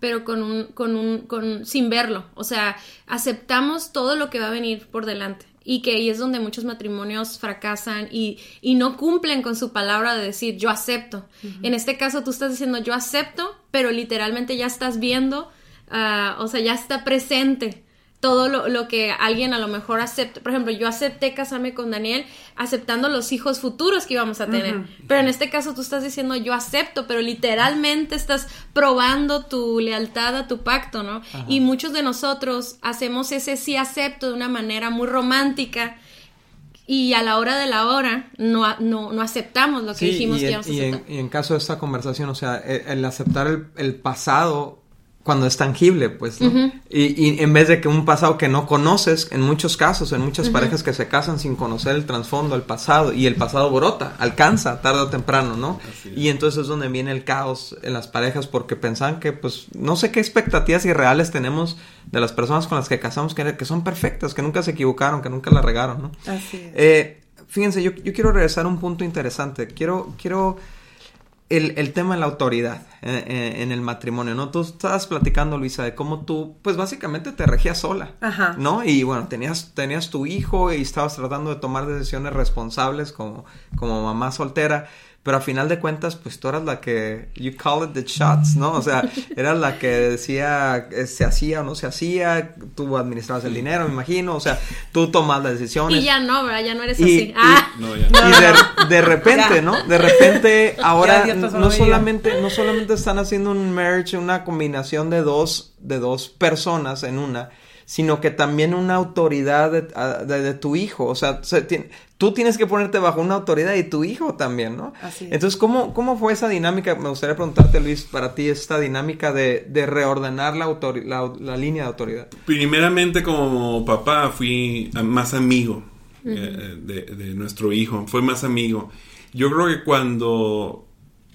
pero 0.00 0.24
con 0.24 0.42
un, 0.42 0.64
con 0.72 0.96
un, 0.96 1.20
con, 1.26 1.64
sin 1.66 1.88
verlo. 1.90 2.24
O 2.34 2.44
sea, 2.44 2.76
aceptamos 3.06 3.92
todo 3.92 4.16
lo 4.16 4.28
que 4.30 4.40
va 4.40 4.48
a 4.48 4.50
venir 4.50 4.86
por 4.90 5.06
delante. 5.06 5.46
Y 5.68 5.82
que 5.82 5.96
ahí 5.96 6.08
es 6.08 6.18
donde 6.18 6.38
muchos 6.38 6.64
matrimonios 6.64 7.38
fracasan 7.38 8.08
y, 8.12 8.38
y 8.60 8.76
no 8.76 8.96
cumplen 8.96 9.42
con 9.42 9.56
su 9.56 9.72
palabra 9.72 10.14
de 10.14 10.24
decir 10.24 10.56
yo 10.56 10.70
acepto. 10.70 11.26
En 11.62 11.74
este 11.74 11.96
caso 11.96 12.22
tú 12.22 12.30
estás 12.30 12.52
diciendo 12.52 12.78
yo 12.78 12.94
acepto, 12.94 13.56
pero 13.72 13.90
literalmente 13.90 14.56
ya 14.56 14.66
estás 14.66 15.00
viendo, 15.00 15.50
ah, 15.90 16.36
o 16.38 16.46
sea, 16.46 16.60
ya 16.60 16.74
está 16.74 17.02
presente 17.02 17.85
todo 18.20 18.48
lo, 18.48 18.66
lo 18.68 18.88
que 18.88 19.10
alguien 19.12 19.52
a 19.52 19.58
lo 19.58 19.68
mejor 19.68 20.00
acepta. 20.00 20.40
Por 20.40 20.50
ejemplo, 20.52 20.72
yo 20.72 20.88
acepté 20.88 21.34
casarme 21.34 21.74
con 21.74 21.90
Daniel 21.90 22.24
aceptando 22.56 23.08
los 23.08 23.30
hijos 23.30 23.60
futuros 23.60 24.06
que 24.06 24.14
íbamos 24.14 24.40
a 24.40 24.46
tener. 24.46 24.84
Pero 25.06 25.20
en 25.20 25.28
este 25.28 25.50
caso 25.50 25.74
tú 25.74 25.82
estás 25.82 26.02
diciendo 26.02 26.34
yo 26.34 26.54
acepto, 26.54 27.06
pero 27.06 27.20
literalmente 27.20 28.14
estás 28.14 28.48
probando 28.72 29.44
tu 29.44 29.80
lealtad 29.80 30.34
a 30.36 30.48
tu 30.48 30.62
pacto, 30.62 31.02
¿no? 31.02 31.20
Y 31.46 31.60
muchos 31.60 31.92
de 31.92 32.02
nosotros 32.02 32.76
hacemos 32.82 33.30
ese 33.32 33.56
sí 33.56 33.76
acepto 33.76 34.28
de 34.28 34.32
una 34.34 34.48
manera 34.48 34.90
muy 34.90 35.06
romántica. 35.06 35.98
Y 36.88 37.14
a 37.14 37.22
la 37.22 37.38
hora 37.38 37.58
de 37.58 37.66
la 37.66 37.86
hora 37.86 38.30
no, 38.38 38.64
no, 38.78 39.12
no 39.12 39.20
aceptamos 39.22 39.82
lo 39.82 39.92
que 39.92 39.98
Sí, 39.98 40.06
dijimos 40.06 40.38
y, 40.38 40.40
que 40.42 40.48
íbamos 40.50 40.66
a 40.68 40.70
y 40.70 40.80
en- 40.80 40.94
aceptar. 40.94 41.12
y 41.14 41.18
en 41.18 41.28
caso 41.28 41.54
de 41.54 41.58
esta 41.58 41.78
conversación, 41.78 42.28
o 42.30 42.34
sea, 42.36 42.56
el, 42.58 42.82
el 42.86 43.04
aceptar 43.04 43.48
el, 43.48 43.66
el 43.76 43.96
pasado 43.96 44.82
cuando 45.26 45.48
es 45.48 45.56
tangible, 45.56 46.08
pues, 46.08 46.40
¿no? 46.40 46.70
y, 46.88 47.20
y 47.20 47.40
en 47.42 47.52
vez 47.52 47.66
de 47.66 47.80
que 47.80 47.88
un 47.88 48.04
pasado 48.04 48.38
que 48.38 48.48
no 48.48 48.64
conoces, 48.64 49.26
en 49.32 49.40
muchos 49.40 49.76
casos, 49.76 50.12
en 50.12 50.20
muchas 50.20 50.50
parejas 50.50 50.84
que 50.84 50.92
se 50.92 51.08
casan 51.08 51.40
sin 51.40 51.56
conocer 51.56 51.96
el 51.96 52.06
trasfondo, 52.06 52.54
el 52.54 52.62
pasado, 52.62 53.12
y 53.12 53.26
el 53.26 53.34
pasado 53.34 53.68
brota, 53.72 54.14
alcanza 54.20 54.80
tarde 54.82 55.00
o 55.00 55.08
temprano, 55.08 55.56
¿no? 55.56 55.80
Y 56.14 56.28
entonces 56.28 56.60
es 56.62 56.68
donde 56.68 56.86
viene 56.86 57.10
el 57.10 57.24
caos 57.24 57.76
en 57.82 57.92
las 57.92 58.06
parejas 58.06 58.46
porque 58.46 58.76
pensan 58.76 59.18
que, 59.18 59.32
pues, 59.32 59.66
no 59.74 59.96
sé 59.96 60.12
qué 60.12 60.20
expectativas 60.20 60.84
irreales 60.84 61.32
tenemos 61.32 61.76
de 62.12 62.20
las 62.20 62.30
personas 62.30 62.68
con 62.68 62.78
las 62.78 62.88
que 62.88 63.00
casamos 63.00 63.34
que, 63.34 63.56
que 63.56 63.64
son 63.64 63.82
perfectas, 63.82 64.32
que 64.32 64.42
nunca 64.42 64.62
se 64.62 64.70
equivocaron, 64.70 65.22
que 65.22 65.28
nunca 65.28 65.50
la 65.50 65.60
regaron, 65.60 66.02
¿no? 66.02 66.12
Así 66.32 66.56
es. 66.58 66.72
Eh, 66.76 67.20
fíjense, 67.48 67.82
yo, 67.82 67.90
yo 67.90 68.12
quiero 68.12 68.30
regresar 68.30 68.64
a 68.64 68.68
un 68.68 68.78
punto 68.78 69.02
interesante. 69.02 69.66
Quiero, 69.66 70.14
quiero 70.22 70.56
el, 71.48 71.74
el 71.76 71.92
tema 71.92 72.14
de 72.14 72.20
la 72.20 72.26
autoridad 72.26 72.82
eh, 73.02 73.24
eh, 73.26 73.62
en 73.62 73.70
el 73.70 73.80
matrimonio, 73.80 74.34
¿no? 74.34 74.50
Tú 74.50 74.62
estabas 74.62 75.06
platicando, 75.06 75.58
Luisa, 75.58 75.84
de 75.84 75.94
cómo 75.94 76.24
tú, 76.24 76.56
pues 76.62 76.76
básicamente 76.76 77.30
te 77.32 77.46
regías 77.46 77.78
sola, 77.78 78.14
Ajá. 78.20 78.56
¿no? 78.58 78.82
Y 78.84 79.04
bueno, 79.04 79.28
tenías, 79.28 79.72
tenías 79.74 80.10
tu 80.10 80.26
hijo 80.26 80.72
y 80.72 80.82
estabas 80.82 81.14
tratando 81.14 81.50
de 81.50 81.60
tomar 81.60 81.86
decisiones 81.86 82.32
responsables 82.32 83.12
como, 83.12 83.44
como 83.76 84.02
mamá 84.02 84.32
soltera. 84.32 84.88
Pero 85.26 85.38
a 85.38 85.40
final 85.40 85.68
de 85.68 85.80
cuentas, 85.80 86.14
pues 86.14 86.38
tú 86.38 86.48
eras 86.48 86.62
la 86.62 86.80
que, 86.80 87.30
you 87.34 87.56
call 87.56 87.82
it 87.82 87.92
the 87.94 88.04
shots, 88.04 88.54
¿no? 88.54 88.70
O 88.74 88.80
sea, 88.80 89.02
eras 89.36 89.58
la 89.58 89.76
que 89.76 89.88
decía 89.88 90.86
eh, 90.92 91.08
se 91.08 91.24
hacía 91.24 91.62
o 91.62 91.64
no 91.64 91.74
se 91.74 91.88
hacía, 91.88 92.54
tú 92.76 92.96
administrabas 92.96 93.44
el 93.44 93.52
dinero, 93.52 93.86
me 93.86 93.92
imagino, 93.92 94.36
o 94.36 94.40
sea, 94.40 94.56
tú 94.92 95.10
tomas 95.10 95.42
las 95.42 95.58
decisiones. 95.58 96.00
Y 96.00 96.04
ya 96.04 96.20
no, 96.20 96.44
¿verdad? 96.44 96.64
Ya 96.64 96.74
no 96.74 96.84
eres 96.84 97.00
Y- 97.00 97.02
así. 97.02 97.18
y- 97.30 97.34
ah. 97.36 97.68
No, 97.80 97.96
ya. 97.96 98.06
Y 98.06 98.86
de, 98.86 98.94
de 98.94 99.02
repente. 99.02 99.62
¿no? 99.62 99.82
De 99.84 99.98
repente, 99.98 100.76
ahora 100.82 101.26
no 101.34 101.70
solamente, 101.72 102.40
no 102.40 102.48
solamente 102.48 102.94
están 102.94 103.18
haciendo 103.18 103.50
un 103.50 103.72
merge, 103.74 104.16
una 104.16 104.44
combinación 104.44 105.10
de 105.10 105.22
dos, 105.22 105.74
de 105.80 105.98
dos 105.98 106.28
personas 106.28 107.02
en 107.02 107.18
una, 107.18 107.50
sino 107.86 108.20
que 108.20 108.30
también 108.30 108.74
una 108.74 108.96
autoridad 108.96 109.70
de, 109.72 109.82
de- 110.26 110.42
de 110.42 110.54
tu 110.54 110.76
hijo. 110.76 111.06
O 111.06 111.14
sea, 111.14 111.40
tú 112.18 112.32
tienes 112.32 112.58
que 112.58 112.66
ponerte 112.66 112.98
bajo 112.98 113.20
una 113.20 113.34
autoridad 113.36 113.74
y 113.74 113.84
tu 113.84 114.02
hijo 114.04 114.34
también, 114.34 114.76
¿no? 114.76 114.92
Así 115.00 115.26
es. 115.26 115.32
Entonces, 115.32 115.56
¿cómo, 115.58 115.94
¿cómo 115.94 116.18
fue 116.18 116.32
esa 116.32 116.48
dinámica? 116.48 116.94
Me 116.96 117.08
gustaría 117.08 117.36
preguntarte, 117.36 117.78
Luis, 117.80 118.02
para 118.02 118.34
ti, 118.34 118.48
esta 118.48 118.78
dinámica 118.80 119.32
de, 119.32 119.64
de 119.68 119.86
reordenar 119.86 120.56
la, 120.56 120.66
la, 121.04 121.32
la 121.38 121.56
línea 121.56 121.84
de 121.84 121.88
autoridad. 121.88 122.26
Primeramente 122.44 123.22
como 123.22 123.84
papá 123.84 124.30
fui 124.30 124.90
más 125.04 125.32
amigo 125.32 125.82
eh, 126.24 126.76
de, 126.82 127.02
de 127.02 127.34
nuestro 127.34 127.72
hijo, 127.72 128.04
fue 128.08 128.20
más 128.20 128.42
amigo. 128.42 128.90
Yo 129.32 129.48
creo 129.50 129.68
que 129.68 129.84
cuando 129.84 130.85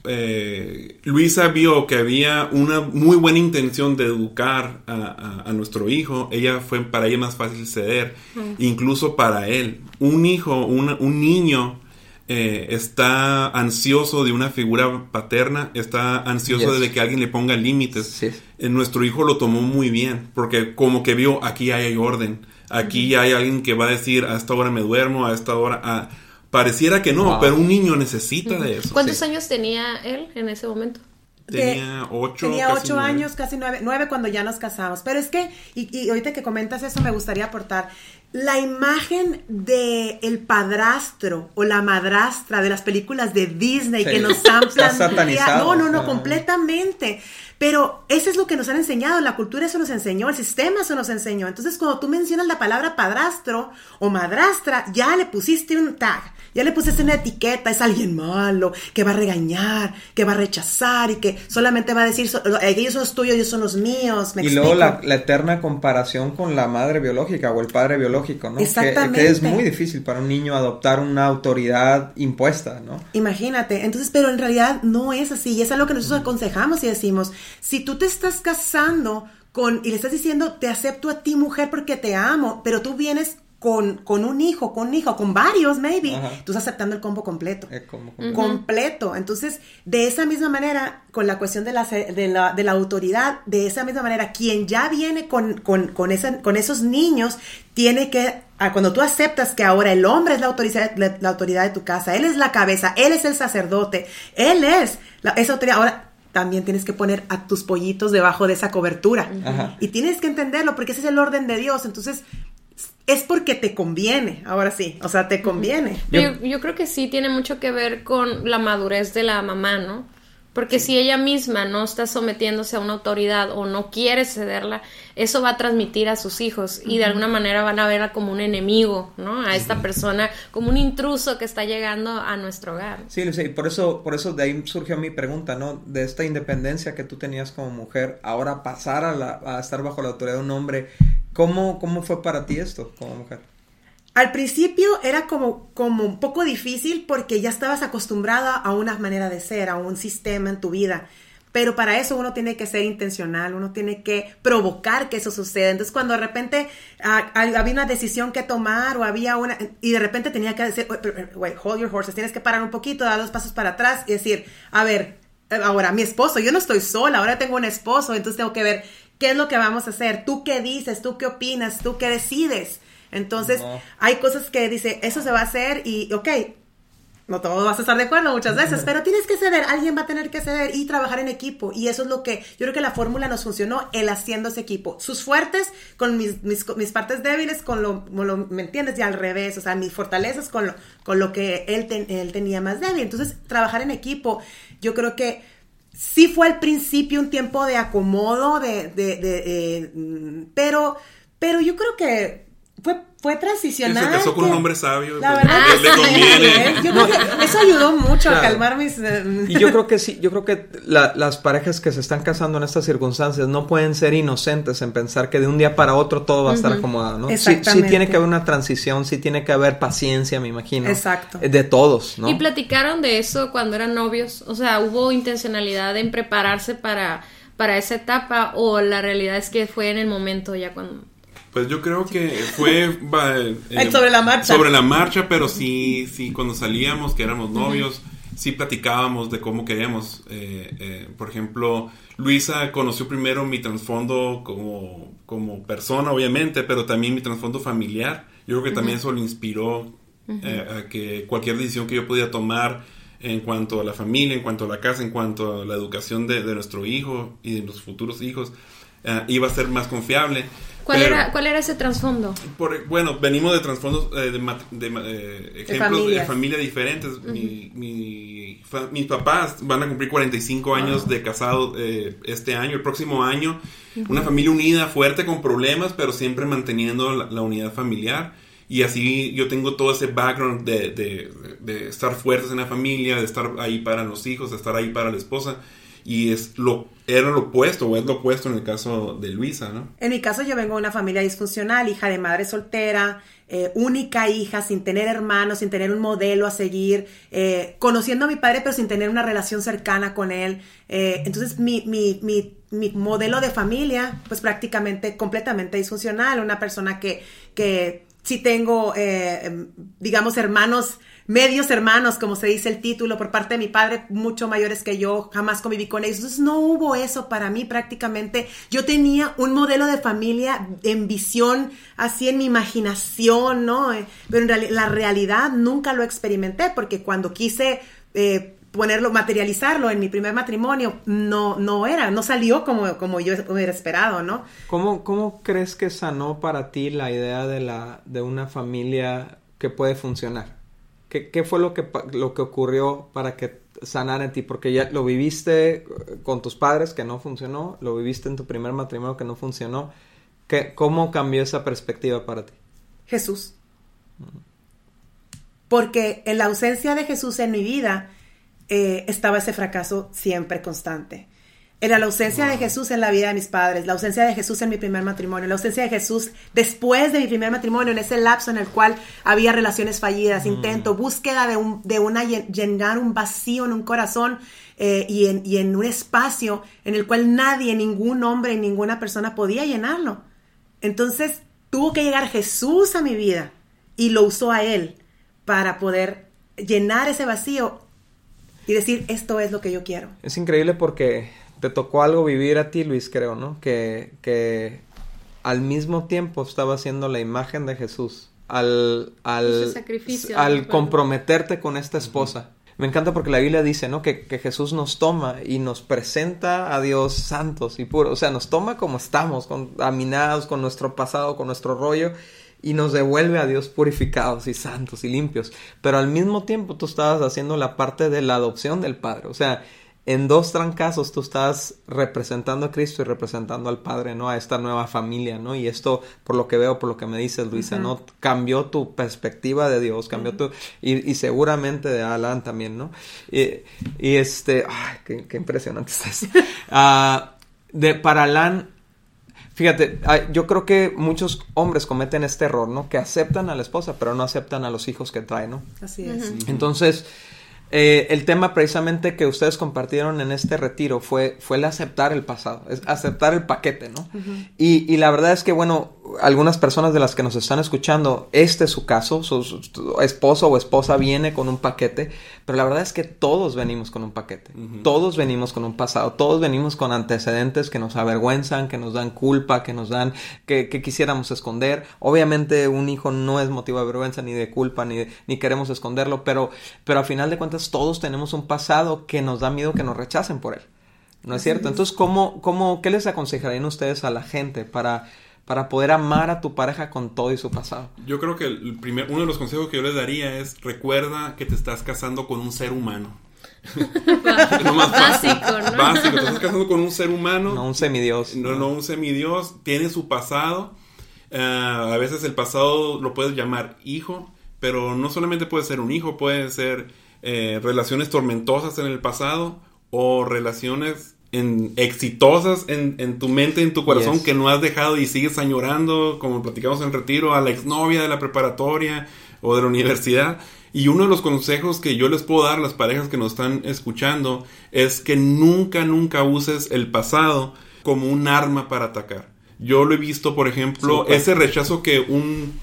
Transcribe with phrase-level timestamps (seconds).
[0.04, 4.94] eh, Luisa vio que había una muy buena intención de educar a,
[5.46, 8.16] a- a nuestro hijo, ella fue para ella más fácil ceder,
[8.58, 9.82] incluso para él.
[10.00, 11.80] Un hijo, una- un niño
[12.28, 16.80] eh, está ansioso de una figura paterna, está ansioso Yes.
[16.80, 18.08] de que alguien le ponga límites.
[18.08, 18.30] Sí.
[18.58, 23.16] Eh, nuestro hijo lo tomó muy bien, porque como que vio, aquí hay orden, aquí
[23.16, 25.82] hay alguien que va a decir, a esta hora me duermo, a esta hora...
[25.84, 26.10] ah,
[26.52, 27.40] pareciera que no, Wow.
[27.40, 28.90] pero un niño necesita de eso.
[28.94, 29.26] ¿Cuántos Sí.
[29.26, 31.00] años tenía él en ese momento?
[31.48, 32.48] Tenía ocho.
[32.48, 33.10] Tenía casi ocho nueve.
[33.10, 35.02] años, casi nueve, nueve cuando ya nos casamos.
[35.04, 37.90] Pero es que, y, y ahorita que comentas eso, me gustaría aportar
[38.32, 44.12] la imagen de el padrastro o la madrastra de las películas de Disney Sí.
[44.12, 44.62] que nos han
[45.10, 45.66] planteado.
[45.66, 46.06] No, no, no, Ah.
[46.06, 47.22] completamente.
[47.58, 50.82] Pero eso es lo que nos han enseñado, la cultura eso nos enseñó, el sistema
[50.82, 51.48] eso nos enseñó.
[51.48, 56.22] Entonces, cuando tú mencionas la palabra padrastro o madrastra, ya le pusiste un tag,
[56.54, 60.36] ya le pusiste una etiqueta, es alguien malo, que va a regañar, que va a
[60.36, 63.76] rechazar y que solamente va a decir, so- ellos son los tuyos, ellos son los
[63.76, 64.36] míos.
[64.36, 68.60] ¿me Y luego la, eterna comparación con la madre biológica o el padre biológico, ¿no?
[68.60, 69.22] Exactamente.
[69.22, 73.00] Que, es muy difícil para un niño adoptar una autoridad impuesta, ¿no?
[73.14, 76.88] Imagínate, entonces, pero en realidad no es así, y es algo que nosotros aconsejamos y
[76.88, 81.36] decimos, si tú te estás casando con, y le estás diciendo, te acepto a ti
[81.36, 85.36] mujer porque te amo, pero tú vienes con, con un hijo, con un hijo, con
[85.36, 86.30] varios, maybe, Ajá.
[86.44, 87.68] tú estás aceptando el combo completo.
[87.70, 89.16] Eh, como- completo.
[89.16, 92.72] Entonces, de esa misma manera, con la cuestión de la, se- de la, de la
[92.72, 97.38] autoridad, de esa misma manera, quien ya viene con, con, con, esa- con esos niños,
[97.76, 101.30] tiene que, ah, cuando tú aceptas que ahora el hombre es la autoridad, la, la
[101.30, 105.34] autoridad de tu casa, él es la cabeza, él es el sacerdote, él es la-
[105.34, 105.78] esa autoridad.
[105.78, 109.30] Ahora, también tienes que poner a tus pollitos debajo de esa cobertura.
[109.46, 109.76] Ajá.
[109.82, 111.86] Y tienes que entenderlo, porque ese es el orden de Dios.
[111.86, 112.24] Entonces,
[113.12, 115.98] es porque te conviene, ahora sí, o sea, te conviene.
[116.12, 119.78] Yo, yo creo que sí tiene mucho que ver con la madurez de la mamá,
[119.80, 120.06] ¿no?
[120.54, 124.82] Porque si ella misma no está sometiéndose a una autoridad o no quiere cederla,
[125.16, 128.34] eso va a transmitir a sus hijos y de alguna manera van a verla como
[128.34, 129.42] un enemigo, ¿no?
[129.42, 133.00] A esta persona, como un intruso que está llegando a nuestro hogar.
[133.08, 135.82] Sí, y por eso, por eso de ahí surgió mi pregunta, ¿no?
[135.86, 140.02] De esta independencia que tú tenías como mujer, ahora pasar a, la, a estar bajo
[140.02, 140.90] la autoridad de un hombre,
[141.34, 143.40] ¿cómo, ¿cómo fue para ti esto como mujer?
[144.14, 149.30] Al principio era como, como un poco difícil porque ya estabas acostumbrada a una manera
[149.30, 151.08] de ser, a un sistema en tu vida.
[151.52, 155.70] Pero para eso uno tiene que ser intencional, uno tiene que provocar que eso suceda.
[155.70, 156.70] Entonces, cuando de repente
[157.04, 159.58] ah, había una decisión que tomar o había una.
[159.82, 160.88] y de repente tenía que decir,
[161.36, 164.14] wait, hold your horses, tienes que parar un poquito, dar dos pasos para atrás y
[164.14, 165.18] decir, a ver,
[165.64, 168.84] ahora mi esposo, yo no estoy sola, ahora tengo un esposo, entonces tengo que ver
[169.22, 172.10] qué es lo que vamos a hacer, tú qué dices, tú qué opinas, tú qué
[172.10, 172.80] decides.
[173.12, 173.62] Entonces,
[174.00, 176.28] hay cosas que dice, eso se va a hacer y, ok,
[177.28, 180.02] no todos vas a estar de acuerdo muchas veces, pero tienes que ceder, alguien va
[180.02, 181.72] a tener que ceder y trabajar en equipo.
[181.72, 184.62] Y eso es lo que yo creo que la fórmula nos funcionó, el haciendo ese
[184.62, 184.98] equipo.
[185.00, 188.04] Sus fuertes con mis, mis, partes débiles, con lo,
[188.50, 188.98] ¿me entiendes?
[188.98, 190.74] Y al revés, o sea, mis fortalezas con lo,
[191.04, 193.04] con lo que él, él tenía más débil.
[193.04, 194.42] Entonces, trabajar en equipo,
[194.82, 195.44] yo creo que
[196.02, 200.98] sí fue al principio un tiempo de acomodo, de, de, de eh, mm, pero,
[201.38, 202.48] pero yo creo que
[202.82, 204.04] fue, fue transicional.
[204.04, 205.20] Se casó con un hombre sabio.
[205.20, 206.76] La pues, verdad, le, conviene.
[206.84, 208.98] Yo creo que eso ayudó mucho a calmar mis.
[208.98, 212.58] Eh, y yo creo que sí, yo creo que las parejas que se están casando
[212.58, 216.24] en estas circunstancias no pueden ser inocentes en pensar que de un día para otro
[216.24, 217.30] todo va a estar acomodado, ¿no?
[217.30, 220.90] Sí, sí, tiene que haber una transición, sí tiene que haber paciencia, me imagino.
[220.90, 221.38] Exacto.
[221.42, 222.28] Eh, de todos, ¿no?
[222.28, 227.22] Y platicaron de eso cuando eran novios, o sea, hubo intencionalidad en prepararse para
[227.56, 231.04] para esa etapa o la realidad es que fue en el momento ya cuando
[231.52, 232.86] pues yo creo que fue
[233.70, 234.56] eh, sobre la marcha.
[234.56, 238.02] Sobre la marcha, pero sí, sí, cuando salíamos, que éramos novios,
[238.36, 240.24] sí platicábamos de cómo queríamos.
[240.30, 247.16] Eh, eh, por ejemplo, Luisa conoció primero mi trasfondo como, como persona, obviamente, pero también
[247.16, 248.28] mi trasfondo familiar.
[248.48, 250.00] Yo creo que también eso le inspiró
[250.30, 252.86] a que cualquier decisión que yo podía tomar
[253.20, 256.26] en cuanto a la familia, en cuanto a la casa, en cuanto a la educación
[256.26, 258.54] de, de nuestro hijo y de los futuros hijos,
[259.28, 260.46] iba a ser más confiable.
[260.84, 262.34] ¿Cuál, era, ¿Cuál era ese trasfondo?
[262.88, 264.32] bueno, venimos de trasfondos eh,
[264.72, 267.12] de, eh, ejemplos de, familia diferentes.
[267.32, 273.60] mis papás van a cumplir 45 años de casado eh, este año, el próximo año.
[274.10, 278.34] Una familia unida, fuerte, con problemas, pero siempre manteniendo la, unidad familiar.
[278.68, 280.92] Y así yo tengo todo ese background de,
[281.60, 284.90] de estar fuertes en la familia, de estar ahí para los hijos, de estar ahí
[284.90, 285.58] para la esposa
[286.12, 289.70] y es lo era lo opuesto o es lo opuesto en el caso de Luisa,
[289.70, 289.88] ¿no?
[290.00, 294.30] En mi caso yo vengo de una familia disfuncional, hija de madre soltera, eh, única
[294.30, 298.60] hija, sin tener hermanos, sin tener un modelo a seguir, eh, conociendo a mi padre
[298.62, 300.62] pero sin tener una relación cercana con él.
[300.90, 307.00] Eh, entonces mi, mi, mi, mi, modelo de familia pues prácticamente completamente disfuncional, una persona
[307.00, 307.24] que,
[307.56, 308.94] que sí tengo,
[310.00, 311.00] digamos, hermanos
[311.32, 314.98] medios hermanos, como se dice el título, por parte de mi padre, mucho mayores que
[314.98, 316.18] yo, jamás conviví con ellos.
[316.18, 318.50] Entonces no hubo eso para mí prácticamente.
[318.70, 323.94] Yo tenía un modelo de familia en visión, así en mi imaginación, ¿no?
[323.94, 327.80] Eh, pero en realidad, la realidad nunca lo experimenté porque cuando quise...
[328.14, 333.34] Eh, ponerlo, materializarlo en mi primer matrimonio, no, no era, no salió como, como yo
[333.50, 334.46] hubiera esperado, ¿no?
[334.68, 339.70] ¿Cómo, ¿Cómo crees que sanó para ti la idea de, la, de una familia que
[339.70, 340.61] puede funcionar?
[341.12, 344.44] ¿Qué, fue lo que, lo que ocurrió para que sanara en ti?
[344.44, 345.84] Porque ya lo viviste
[346.24, 349.92] con tus padres que no funcionó, lo viviste en tu primer matrimonio que no funcionó.
[350.48, 352.54] ¿Qué, ¿Cómo cambió esa perspectiva para ti?
[353.08, 353.56] Jesús.
[355.68, 358.12] Porque en la ausencia de Jesús en mi vida
[358.70, 361.28] eh, estaba ese fracaso siempre constante.
[361.84, 364.62] Era la ausencia de Jesús en la vida de mis padres, la ausencia de Jesús
[364.62, 368.18] en mi primer matrimonio, la ausencia de Jesús después de mi primer matrimonio, en ese
[368.18, 370.48] lapso en el cual había relaciones fallidas, mm.
[370.48, 374.38] intento, búsqueda de, un, de una, llenar un vacío en un corazón
[374.78, 379.34] eh, y, en, y en un espacio en el cual nadie, ningún hombre, ninguna persona
[379.34, 380.22] podía llenarlo.
[380.82, 381.42] Entonces
[381.72, 383.54] tuvo que llegar Jesús a mi vida
[383.98, 384.98] y lo usó a Él
[385.46, 387.82] para poder llenar ese vacío
[388.68, 390.10] y decir, esto es lo que yo quiero.
[390.22, 393.58] Es increíble porque te tocó algo vivir a ti, Luis, creo, ¿no?
[393.62, 394.82] Que, que
[395.44, 398.30] al mismo tiempo estaba haciendo la imagen de Jesús.
[398.48, 399.74] Al, al,
[400.36, 402.50] al comprometerte con esta esposa.
[402.78, 404.02] Me encanta porque la Biblia dice, ¿no?
[404.02, 408.12] Que, que, Jesús nos toma y nos presenta a Dios santos y puros.
[408.12, 412.12] O sea, nos toma como estamos, contaminados con nuestro pasado, con nuestro rollo,
[412.62, 415.54] y nos devuelve a Dios purificados y santos y limpios.
[415.82, 419.28] Pero al mismo tiempo tú estabas haciendo la parte de la adopción del Padre.
[419.28, 419.64] O sea,
[420.06, 424.30] en dos trancazos tú estás representando a Cristo y representando al Padre, ¿no?
[424.30, 425.54] A esta nueva familia, ¿no?
[425.56, 428.02] Y esto, por lo que veo, por lo que me dices, Luisa, ¿no?
[428.20, 430.50] Cambió tu perspectiva de Dios, cambió tu...
[430.82, 432.92] Y, seguramente de Alan también, ¿no?
[433.32, 433.62] Y,
[434.00, 434.66] este...
[434.68, 436.28] ¡Ay, qué, impresionante estás!
[436.74, 437.36] Ah,
[437.72, 438.70] de, para Alan,
[439.54, 440.00] Fíjate,
[440.32, 442.90] yo creo que muchos hombres cometen este error, ¿no?
[442.90, 445.62] Que aceptan a la esposa, pero no aceptan a los hijos que trae, ¿no?
[445.82, 446.34] Así es.
[446.48, 447.06] Entonces,
[447.72, 452.24] eh, el tema precisamente que ustedes compartieron en este retiro fue, fue el aceptar el
[452.24, 454.08] pasado, es aceptar el paquete, ¿no?
[454.58, 458.30] y, y, la verdad es que, bueno, algunas personas de las que nos están escuchando,
[458.32, 459.62] este es su caso, su,
[460.02, 462.12] esposo o esposa viene con un paquete,
[462.46, 464.52] pero la verdad es que todos venimos con un paquete,
[464.84, 469.12] todos venimos con un pasado, todos venimos con antecedentes que nos avergüenzan, que nos dan
[469.12, 470.14] culpa, que nos dan,
[470.46, 471.86] que, que quisiéramos esconder.
[472.00, 476.24] Obviamente un hijo no es motivo de vergüenza ni de culpa, ni, ni queremos esconderlo,
[476.24, 476.50] pero,
[476.84, 479.96] pero a final de cuentas todos tenemos un pasado que nos da miedo que nos
[479.96, 480.62] rechacen por él.
[481.24, 481.68] ¿No es cierto?
[481.68, 485.08] Entonces, ¿cómo, cómo, ¿qué les aconsejarían ustedes a la gente para,
[485.46, 487.90] para poder amar a tu pareja con todo y su pasado?
[488.06, 491.36] Yo creo que el primer, uno de los consejos que yo les daría es recuerda
[491.36, 493.18] que te estás casando con un ser humano.
[493.76, 495.78] básico, ¿no?
[495.78, 497.54] Básico, te estás casando con un ser humano.
[497.54, 498.36] No un semidios.
[498.36, 499.56] No, no un semidios.
[499.64, 500.74] Tiene su pasado.
[501.32, 505.92] Eh, a veces el pasado lo puedes llamar hijo, pero no solamente puede ser un
[505.92, 506.88] hijo, puede ser
[507.22, 509.60] eh, relaciones tormentosas en el pasado
[509.92, 514.98] o relaciones en, exitosas en, en, tu mente, en tu corazón que no has dejado
[514.98, 519.08] y sigues añorando, como platicamos en retiro, a la exnovia de la preparatoria
[519.42, 520.40] o de la universidad.
[520.74, 523.34] Y uno de los consejos que yo les puedo dar a las parejas que nos
[523.34, 529.30] están escuchando es que nunca, nunca uses el pasado como un arma para atacar.
[529.60, 532.54] Yo lo he visto, por ejemplo, ese rechazo que un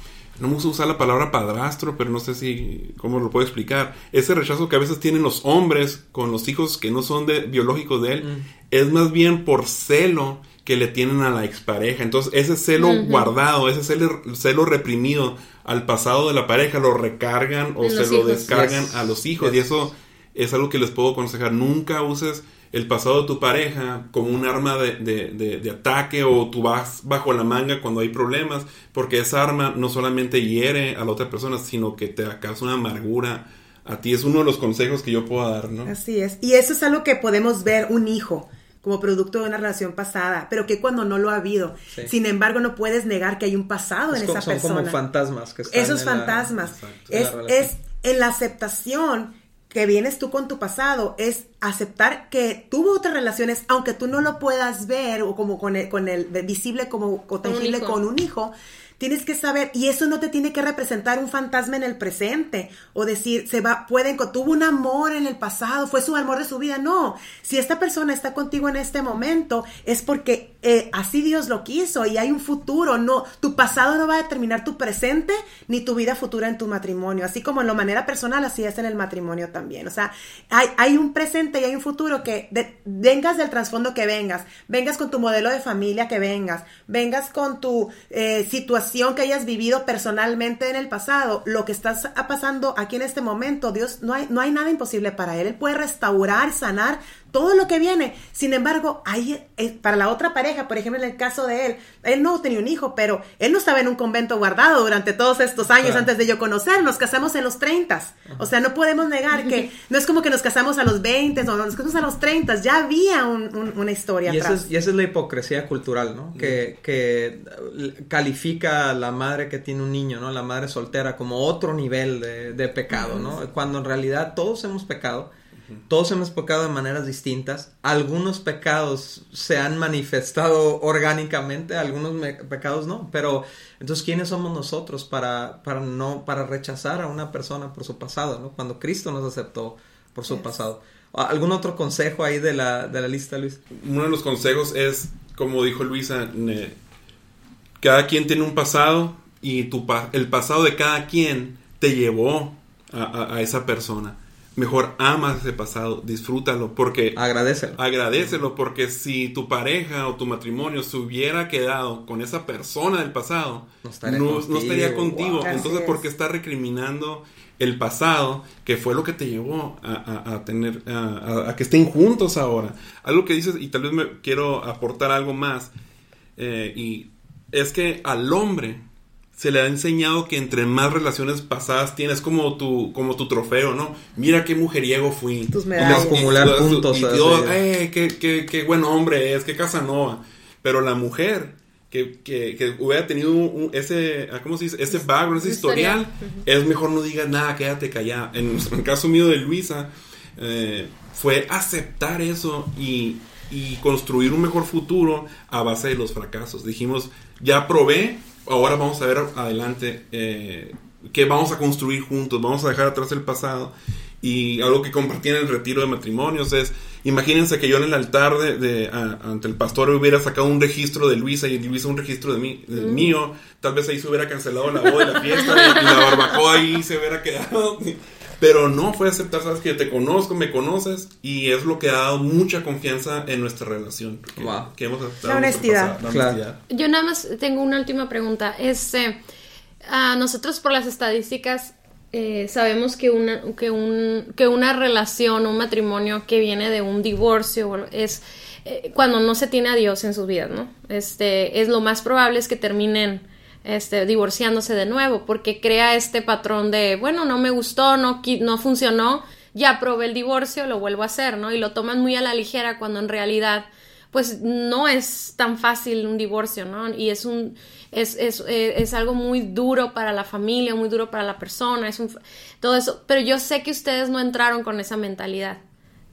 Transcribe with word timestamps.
no 0.40 0.48
me 0.48 0.54
gusta 0.54 0.68
usar 0.68 0.86
la 0.86 0.98
palabra 0.98 1.30
padrastro, 1.30 1.96
pero 1.96 2.10
no 2.10 2.20
sé 2.20 2.34
si 2.34 2.92
cómo 2.96 3.20
lo 3.20 3.30
puedo 3.30 3.44
explicar. 3.44 3.94
Ese 4.12 4.34
rechazo 4.34 4.68
que 4.68 4.76
a 4.76 4.80
veces 4.80 5.00
tienen 5.00 5.22
los 5.22 5.40
hombres 5.44 6.04
con 6.12 6.30
los 6.30 6.48
hijos 6.48 6.78
que 6.78 6.90
no 6.90 7.02
son 7.02 7.26
de, 7.26 7.40
biológicos 7.40 8.02
de 8.02 8.12
él, 8.12 8.24
mm. 8.24 8.46
es 8.70 8.92
más 8.92 9.10
bien 9.12 9.44
por 9.44 9.66
celo 9.66 10.40
que 10.64 10.76
le 10.76 10.86
tienen 10.86 11.22
a 11.22 11.30
la 11.30 11.44
expareja. 11.44 12.02
Entonces, 12.02 12.32
ese 12.34 12.56
celo 12.56 12.92
guardado, 13.04 13.68
ese 13.70 13.82
celo, 13.82 14.64
reprimido 14.66 15.36
al 15.64 15.86
pasado 15.86 16.28
de 16.28 16.34
la 16.34 16.46
pareja, 16.46 16.78
lo 16.78 16.94
recargan 16.94 17.72
o 17.74 17.88
se 17.88 18.06
lo 18.06 18.26
descargan 18.26 18.86
a 18.94 19.02
los 19.04 19.24
hijos. 19.24 19.54
Y 19.54 19.58
eso 19.58 19.94
es 20.34 20.52
algo 20.52 20.68
que 20.68 20.78
les 20.78 20.90
puedo 20.90 21.12
aconsejar. 21.12 21.52
Nunca 21.52 22.02
uses 22.02 22.44
el 22.72 22.86
pasado 22.86 23.22
de 23.22 23.26
tu 23.26 23.40
pareja 23.40 24.08
como 24.10 24.28
un 24.28 24.46
arma 24.46 24.76
de, 24.76 24.96
de, 24.96 25.58
de, 25.58 25.70
ataque 25.70 26.24
o 26.24 26.50
tú 26.50 26.62
vas 26.62 27.00
bajo 27.04 27.32
la 27.32 27.44
manga 27.44 27.80
cuando 27.80 28.00
hay 28.00 28.08
problemas, 28.08 28.64
porque 28.92 29.18
esa 29.18 29.42
arma 29.42 29.72
no 29.76 29.88
solamente 29.88 30.42
hiere 30.42 30.96
a 30.96 31.04
la 31.04 31.12
otra 31.12 31.30
persona, 31.30 31.58
sino 31.58 31.96
que 31.96 32.08
te 32.08 32.24
causa 32.40 32.64
una 32.64 32.74
amargura 32.74 33.46
a 33.84 34.00
ti. 34.00 34.12
Es 34.12 34.24
uno 34.24 34.40
de 34.40 34.44
los 34.44 34.58
consejos 34.58 35.02
que 35.02 35.12
yo 35.12 35.24
puedo 35.24 35.48
dar, 35.50 35.70
¿no? 35.70 35.90
Así 35.90 36.20
es. 36.20 36.38
Y 36.40 36.54
eso 36.54 36.74
es 36.74 36.82
algo 36.82 37.04
que 37.04 37.16
podemos 37.16 37.64
ver 37.64 37.86
un 37.90 38.06
hijo 38.06 38.48
como 38.82 39.00
producto 39.00 39.40
de 39.40 39.48
una 39.48 39.56
relación 39.56 39.92
pasada, 39.92 40.46
pero 40.48 40.66
que 40.66 40.80
cuando 40.80 41.04
no 41.04 41.18
lo 41.18 41.30
ha 41.30 41.36
habido. 41.36 41.74
Sin 42.06 42.26
embargo, 42.26 42.60
no 42.60 42.74
puedes 42.74 43.06
negar 43.06 43.38
que 43.38 43.46
hay 43.46 43.56
un 43.56 43.66
pasado 43.66 44.14
en 44.14 44.22
esa 44.22 44.34
persona. 44.34 44.60
Son 44.60 44.76
como 44.76 44.86
fantasmas 44.86 45.54
que 45.54 45.62
están 45.62 45.82
Esos 45.82 46.04
fantasmas. 46.04 46.72
es, 47.08 47.28
es 47.48 47.76
en 48.02 48.18
la 48.20 48.28
aceptación 48.28 49.34
que 49.68 49.86
vienes 49.86 50.18
tú 50.18 50.30
con 50.30 50.48
tu 50.48 50.58
pasado 50.58 51.14
es 51.18 51.44
aceptar 51.60 52.30
que 52.30 52.66
tuvo 52.70 52.92
otras 52.92 53.12
relaciones, 53.12 53.64
aunque 53.68 53.92
tú 53.92 54.06
no 54.06 54.20
lo 54.20 54.38
puedas 54.38 54.86
ver 54.86 55.22
o 55.22 55.36
como 55.36 55.58
con 55.58 55.76
el, 55.76 55.88
con 55.88 56.08
el 56.08 56.24
visible 56.44 56.88
como 56.88 57.24
o 57.28 57.40
tangible 57.40 57.80
con 57.80 58.06
un 58.06 58.18
hijo, 58.18 58.52
Tienes 58.98 59.24
que 59.24 59.36
saber, 59.36 59.70
y 59.74 59.86
eso 59.86 60.06
no 60.06 60.18
te 60.18 60.28
tiene 60.28 60.52
que 60.52 60.60
representar 60.60 61.20
un 61.20 61.28
fantasma 61.28 61.76
en 61.76 61.84
el 61.84 61.96
presente, 61.96 62.70
o 62.94 63.04
decir, 63.04 63.48
se 63.48 63.60
va, 63.60 63.86
pueden, 63.86 64.16
tuvo 64.32 64.50
un 64.50 64.64
amor 64.64 65.12
en 65.12 65.28
el 65.28 65.36
pasado, 65.36 65.86
fue 65.86 66.02
su 66.02 66.16
amor 66.16 66.38
de 66.38 66.44
su 66.44 66.58
vida. 66.58 66.78
No, 66.78 67.14
si 67.42 67.58
esta 67.58 67.78
persona 67.78 68.12
está 68.12 68.34
contigo 68.34 68.68
en 68.68 68.74
este 68.74 69.00
momento, 69.00 69.64
es 69.84 70.02
porque 70.02 70.56
eh, 70.62 70.90
así 70.92 71.22
Dios 71.22 71.48
lo 71.48 71.62
quiso 71.62 72.06
y 72.06 72.18
hay 72.18 72.32
un 72.32 72.40
futuro. 72.40 72.98
No, 72.98 73.24
tu 73.38 73.54
pasado 73.54 73.96
no 73.96 74.08
va 74.08 74.16
a 74.16 74.22
determinar 74.22 74.64
tu 74.64 74.76
presente 74.76 75.32
ni 75.68 75.80
tu 75.80 75.94
vida 75.94 76.16
futura 76.16 76.48
en 76.48 76.58
tu 76.58 76.66
matrimonio, 76.66 77.24
así 77.24 77.40
como 77.40 77.60
en 77.60 77.68
la 77.68 77.74
manera 77.74 78.04
personal, 78.04 78.44
así 78.44 78.64
es 78.64 78.78
en 78.78 78.84
el 78.84 78.96
matrimonio 78.96 79.50
también. 79.50 79.86
O 79.86 79.92
sea, 79.92 80.10
hay, 80.50 80.66
hay 80.76 80.96
un 80.96 81.12
presente 81.12 81.60
y 81.60 81.64
hay 81.64 81.76
un 81.76 81.82
futuro 81.82 82.24
que 82.24 82.48
vengas 82.84 83.36
del 83.36 83.48
trasfondo 83.48 83.94
que 83.94 84.06
vengas, 84.06 84.42
vengas 84.66 84.96
con 84.96 85.08
tu 85.08 85.20
modelo 85.20 85.50
de 85.50 85.60
familia 85.60 86.08
que 86.08 86.18
vengas, 86.18 86.64
vengas 86.88 87.28
con 87.28 87.60
tu 87.60 87.90
eh, 88.10 88.44
situación 88.50 88.87
que 88.92 89.22
hayas 89.22 89.44
vivido 89.44 89.84
personalmente 89.84 90.70
en 90.70 90.76
el 90.76 90.88
pasado, 90.88 91.42
lo 91.46 91.64
que 91.64 91.72
estás 91.72 92.08
pasando 92.28 92.74
aquí 92.76 92.96
en 92.96 93.02
este 93.02 93.20
momento, 93.20 93.72
Dios, 93.72 94.02
no 94.02 94.14
hay, 94.14 94.26
no 94.30 94.40
hay 94.40 94.50
nada 94.50 94.70
imposible 94.70 95.12
para 95.12 95.36
Él. 95.36 95.46
Él 95.48 95.54
puede 95.54 95.74
restaurar, 95.74 96.52
sanar 96.52 96.98
todo 97.30 97.54
lo 97.54 97.66
que 97.66 97.78
viene. 97.78 98.14
Sin 98.32 98.52
embargo, 98.52 99.02
hay, 99.04 99.44
eh, 99.56 99.78
para 99.80 99.96
la 99.96 100.08
otra 100.08 100.34
pareja, 100.34 100.68
por 100.68 100.78
ejemplo, 100.78 101.02
en 101.02 101.10
el 101.10 101.16
caso 101.16 101.46
de 101.46 101.66
él, 101.66 101.76
él 102.02 102.22
no 102.22 102.40
tenía 102.40 102.58
un 102.58 102.68
hijo, 102.68 102.94
pero 102.94 103.22
él 103.38 103.52
no 103.52 103.58
estaba 103.58 103.80
en 103.80 103.88
un 103.88 103.96
convento 103.96 104.38
guardado 104.38 104.82
durante 104.82 105.12
todos 105.12 105.40
estos 105.40 105.70
años 105.70 105.96
antes 105.96 106.18
de 106.18 106.26
yo 106.26 106.38
conocer. 106.38 106.82
Nos 106.82 106.96
casamos 106.96 107.34
en 107.34 107.44
los 107.44 107.58
30. 107.58 108.00
O 108.38 108.46
sea, 108.46 108.60
no 108.60 108.74
podemos 108.74 109.08
negar 109.08 109.46
que 109.46 109.70
no 109.88 109.98
es 109.98 110.06
como 110.06 110.22
que 110.22 110.30
nos 110.30 110.42
casamos 110.42 110.78
a 110.78 110.84
los 110.84 111.02
20 111.02 111.40
o 111.42 111.56
nos 111.56 111.74
casamos 111.74 111.94
a 111.94 112.00
los 112.00 112.18
30. 112.18 112.62
Ya 112.62 112.76
había 112.76 113.24
una 113.24 113.90
historia. 113.90 114.32
Y, 114.34 114.38
Esa 114.38 114.54
es, 114.54 114.70
y 114.70 114.76
esa 114.76 114.90
es 114.90 114.96
la 114.96 115.02
hipocresía 115.02 115.66
cultural, 115.66 116.16
¿no? 116.16 116.34
Que, 116.38 116.78
que 116.82 117.42
califica 118.08 118.90
a 118.90 118.94
la 118.94 119.10
madre 119.12 119.48
que 119.48 119.58
tiene 119.58 119.82
un 119.82 119.92
niño, 119.92 120.20
¿no? 120.20 120.30
La 120.30 120.42
madre 120.42 120.68
soltera 120.68 121.16
como 121.16 121.38
otro 121.38 121.74
nivel 121.74 122.20
de, 122.20 122.52
de 122.52 122.68
pecado, 122.68 123.18
¿no? 123.18 123.52
Cuando 123.52 123.78
en 123.78 123.84
realidad 123.84 124.34
todos 124.34 124.64
hemos 124.64 124.84
pecado 124.84 125.30
todos 125.88 126.10
hemos 126.12 126.30
pecado 126.30 126.62
de 126.62 126.68
maneras 126.68 127.06
distintas. 127.06 127.72
Algunos 127.82 128.40
pecados 128.40 129.26
se 129.32 129.58
han 129.58 129.76
manifestado 129.76 130.80
orgánicamente, 130.80 131.76
algunos 131.76 132.14
pecados 132.48 132.86
no. 132.86 133.10
Pero 133.12 133.44
entonces, 133.78 134.04
¿quiénes 134.04 134.28
somos 134.28 134.52
nosotros 134.52 135.04
para, 135.04 135.62
para, 135.62 135.80
no, 135.80 136.24
para 136.24 136.46
rechazar 136.46 137.02
a 137.02 137.06
una 137.06 137.32
persona 137.32 137.72
por 137.74 137.84
su 137.84 137.98
pasado? 137.98 138.38
¿no? 138.38 138.50
Cuando 138.50 138.78
Cristo 138.78 139.12
nos 139.12 139.24
aceptó 139.24 139.76
por 140.14 140.24
su 140.24 140.40
pasado. 140.40 140.82
¿Algún 141.12 141.52
otro 141.52 141.76
consejo 141.76 142.24
ahí 142.24 142.38
de 142.38 142.54
la, 142.54 142.88
de 142.88 143.00
la 143.00 143.08
lista, 143.08 143.38
Luis? 143.38 143.60
Uno 143.86 144.04
de 144.04 144.10
los 144.10 144.22
consejos 144.22 144.74
es, 144.74 145.10
como 145.36 145.64
dijo 145.64 145.84
Luisa, 145.84 146.30
cada 147.80 148.06
quien 148.06 148.26
tiene 148.26 148.42
un 148.42 148.54
pasado 148.54 149.16
y 149.40 149.64
tu 149.64 149.86
el 150.12 150.28
pasado 150.28 150.64
de 150.64 150.76
cada 150.76 151.06
quien 151.06 151.58
te 151.78 151.94
llevó 151.94 152.54
a 152.92 153.40
esa 153.42 153.66
persona 153.66 154.16
mejor 154.58 154.96
amas 154.98 155.38
ese 155.38 155.52
pasado, 155.52 156.02
disfrútalo, 156.04 156.74
porque... 156.74 157.14
Agradecelo. 157.16 157.74
Agradecelo, 157.78 158.56
porque 158.56 158.90
si 158.90 159.28
tu 159.28 159.46
pareja 159.46 160.08
o 160.08 160.16
tu 160.16 160.26
matrimonio 160.26 160.82
se 160.82 160.96
hubiera 160.96 161.46
quedado 161.46 162.04
con 162.06 162.20
esa 162.20 162.44
persona 162.44 163.00
del 163.00 163.12
pasado, 163.12 163.66
no 163.84 164.58
estaría 164.58 164.96
contigo. 164.96 165.46
Entonces, 165.46 165.82
¿por 165.82 166.00
qué 166.00 166.08
estás 166.08 166.32
recriminando 166.32 167.22
el 167.60 167.78
pasado, 167.78 168.42
que 168.64 168.76
fue 168.76 168.94
lo 168.96 169.04
que 169.04 169.12
te 169.12 169.28
llevó 169.28 169.76
a, 169.82 170.42
tener, 170.44 170.82
a, 170.86 171.54
que 171.56 171.62
estén 171.62 171.84
juntos 171.84 172.36
ahora? 172.36 172.74
Algo 173.04 173.24
que 173.24 173.34
dices, 173.34 173.54
y 173.60 173.68
tal 173.68 173.82
vez 173.82 173.92
me 173.92 174.20
quiero 174.22 174.64
aportar 174.64 175.12
algo 175.12 175.34
más, 175.34 175.70
eh, 176.36 176.72
y 176.74 177.12
es 177.52 177.72
que 177.72 178.00
al 178.02 178.32
hombre 178.32 178.87
se 179.38 179.52
le 179.52 179.60
ha 179.60 179.66
enseñado 179.66 180.26
que 180.26 180.36
entre 180.36 180.66
más 180.66 180.92
relaciones 180.92 181.42
pasadas 181.42 181.94
tienes 181.94 182.20
como 182.20 182.56
tu, 182.56 182.92
como 182.92 183.14
tu 183.14 183.28
trofeo, 183.28 183.72
¿no? 183.72 183.94
Mira 184.16 184.44
qué 184.44 184.56
mujeriego 184.56 185.12
fui. 185.12 185.44
Tus 185.46 185.64
Y 185.64 185.68
medallas. 185.68 185.90
las- 185.92 186.06
Acumular 186.06 186.48
y 186.48 186.60
puntos, 186.60 186.98
y 186.98 187.02
todo, 187.02 187.44
"Eh, 187.52 187.88
qué, 187.94 188.08
qué- 188.08 188.46
qué 188.50 188.64
buen 188.64 188.82
hombre 188.82 189.34
es, 189.34 189.44
qué 189.44 189.54
Casanova. 189.54 190.24
Pero 190.60 190.80
la 190.80 190.94
mujer 190.96 191.54
que, 191.88 192.18
que, 192.24 192.56
que 192.56 192.74
hubiera 192.80 193.06
tenido 193.06 193.30
un- 193.30 193.62
un- 193.62 193.70
ese, 193.74 194.28
ah, 194.32 194.40
¿cómo 194.42 194.58
se 194.58 194.64
dice? 194.64 194.82
Ese 194.82 194.98
background, 194.98 195.38
ese 195.38 195.50
Historial. 195.50 196.08
es 196.44 196.66
mejor 196.66 196.90
no 196.90 197.00
digas 197.02 197.28
nada, 197.28 197.54
quédate 197.54 197.90
callada. 197.90 198.32
En, 198.34 198.58
en 198.58 198.74
el 198.78 198.82
caso 198.82 199.06
mío 199.06 199.28
de 199.28 199.36
Luisa, 199.36 199.90
eh, 200.36 200.88
fue 201.14 201.46
aceptar 201.48 202.20
eso 202.22 202.68
y, 202.76 203.18
y 203.52 203.76
construir 203.76 204.32
un 204.32 204.42
mejor 204.42 204.64
futuro 204.64 205.26
a 205.48 205.62
base 205.62 205.88
de 205.88 205.94
los 205.94 206.12
fracasos. 206.12 206.64
Dijimos, 206.64 207.10
ya 207.40 207.66
probé, 207.68 208.18
ahora 208.48 208.76
vamos 208.76 209.00
a 209.02 209.06
ver 209.06 209.18
adelante 209.36 210.04
eh, 210.12 210.74
qué 211.12 211.24
vamos 211.24 211.52
a 211.52 211.58
construir 211.58 212.02
juntos, 212.02 212.40
vamos 212.40 212.64
a 212.64 212.68
dejar 212.70 212.86
atrás 212.88 213.12
el 213.12 213.22
pasado. 213.22 213.72
Y 214.20 214.60
algo 214.62 214.82
que 214.82 214.90
compartí 214.90 215.28
en 215.28 215.36
el 215.36 215.48
retiro 215.48 215.80
de 215.80 215.86
matrimonios 215.86 216.52
es, 216.52 216.72
imagínense 217.04 217.60
que 217.60 217.68
yo 217.68 217.76
en 217.76 217.84
el 217.84 217.94
altar 217.94 218.36
de, 218.38 218.56
de- 218.58 218.88
a- 218.88 219.20
ante 219.22 219.46
el 219.46 219.54
pastor 219.54 219.90
hubiera 219.90 220.18
sacado 220.18 220.48
un 220.48 220.60
registro 220.60 221.08
de 221.08 221.14
Luisa 221.14 221.46
y 221.46 221.56
Luisa 221.60 221.86
un 221.86 221.96
registro 221.96 222.32
de 222.32 222.40
mí, 222.40 222.64
del 222.66 222.86
mío, 222.86 223.34
tal 223.60 223.74
vez 223.74 223.88
ahí 223.88 224.00
se 224.00 224.08
hubiera 224.08 224.28
cancelado 224.28 224.72
la 224.72 224.80
boda 224.80 225.04
y 225.04 225.14
la 225.14 225.20
fiesta 225.20 225.54
y, 225.54 225.80
y 225.80 225.84
la 225.84 225.94
barbacoa 225.94 226.54
ahí 226.54 226.82
se 226.82 226.98
hubiera 226.98 227.22
quedado. 227.22 227.78
Pero 228.40 228.68
no 228.68 228.92
fue 228.94 229.08
aceptar, 229.08 229.42
sabes 229.42 229.60
que 229.60 229.74
te 229.74 229.90
conozco, 229.90 230.34
me 230.34 230.52
conoces 230.52 231.08
y 231.22 231.50
es 231.50 231.64
lo 231.64 231.78
que 231.80 231.90
ha 231.90 231.94
dado 231.94 232.18
mucha 232.18 232.62
confianza 232.62 233.24
en 233.26 233.40
nuestra 233.40 233.66
relación. 233.68 234.20
Que, 234.36 234.42
Wow. 234.44 234.74
que 234.76 234.84
hemos 234.84 235.02
aceptado 235.02 235.28
La 235.34 235.38
honestidad. 235.38 235.86
pasado, 235.96 236.06
la 236.06 236.12
Claro. 236.12 236.30
honestidad. 236.30 236.60
Yo 236.70 236.88
nada 236.88 237.04
más 237.04 237.26
tengo 237.40 237.62
una 237.62 237.78
última 237.80 238.08
pregunta. 238.08 238.54
Este, 238.58 239.20
a 239.90 240.14
nosotros 240.16 240.60
por 240.60 240.70
las 240.72 240.86
estadísticas 240.86 241.74
eh, 242.12 242.46
sabemos 242.48 242.96
que 242.96 243.10
una, 243.10 243.42
que, 243.56 243.70
un, 243.70 244.32
que 244.36 244.46
una 244.48 244.72
relación, 244.72 245.46
un 245.46 245.58
matrimonio 245.58 246.22
que 246.26 246.38
viene 246.40 246.70
de 246.70 246.80
un 246.80 247.02
divorcio 247.02 247.86
es 247.90 248.22
eh, 248.64 248.92
cuando 248.94 249.20
no 249.20 249.34
se 249.34 249.46
tiene 249.46 249.68
a 249.68 249.74
Dios 249.74 250.04
en 250.04 250.14
sus 250.14 250.26
vidas, 250.26 250.48
¿no? 250.50 250.68
Este, 250.88 251.60
es 251.60 251.68
lo 251.68 251.80
más 251.80 252.00
probable 252.02 252.38
es 252.38 252.48
que 252.48 252.56
terminen 252.56 253.20
este, 253.64 254.06
divorciándose 254.06 254.74
de 254.74 254.86
nuevo 254.86 255.26
porque 255.26 255.60
crea 255.60 255.94
este 255.94 256.22
patrón 256.22 256.70
de, 256.70 256.96
bueno, 256.96 257.24
no 257.24 257.38
me 257.38 257.50
gustó, 257.50 257.96
no, 257.96 258.22
no 258.40 258.58
funcionó, 258.58 259.22
ya 259.54 259.80
probé 259.80 260.06
el 260.06 260.14
divorcio, 260.14 260.66
lo 260.66 260.78
vuelvo 260.78 261.02
a 261.02 261.06
hacer, 261.06 261.36
¿no? 261.38 261.52
Y 261.52 261.58
lo 261.58 261.72
toman 261.72 262.00
muy 262.00 262.16
a 262.16 262.20
la 262.20 262.34
ligera 262.34 262.78
cuando 262.78 263.00
en 263.00 263.08
realidad 263.08 263.66
pues 264.10 264.40
no 264.40 264.88
es 264.88 265.34
tan 265.36 265.58
fácil 265.58 266.06
un 266.06 266.16
divorcio, 266.16 266.64
¿no? 266.64 266.88
Y 266.94 267.10
es 267.10 267.24
un 267.24 267.56
es, 267.90 268.16
es, 268.16 268.40
eh, 268.46 268.82
es 268.82 268.94
algo 268.94 269.14
muy 269.14 269.40
duro 269.40 269.94
para 269.94 270.12
la 270.12 270.24
familia, 270.24 270.74
muy 270.74 270.88
duro 270.88 271.10
para 271.10 271.24
la 271.24 271.38
persona, 271.38 271.88
es 271.88 272.00
un 272.00 272.10
todo 272.60 272.76
eso, 272.76 273.04
pero 273.06 273.20
yo 273.20 273.38
sé 273.38 273.62
que 273.62 273.70
ustedes 273.70 274.08
no 274.10 274.20
entraron 274.20 274.62
con 274.62 274.80
esa 274.80 274.96
mentalidad. 274.96 275.58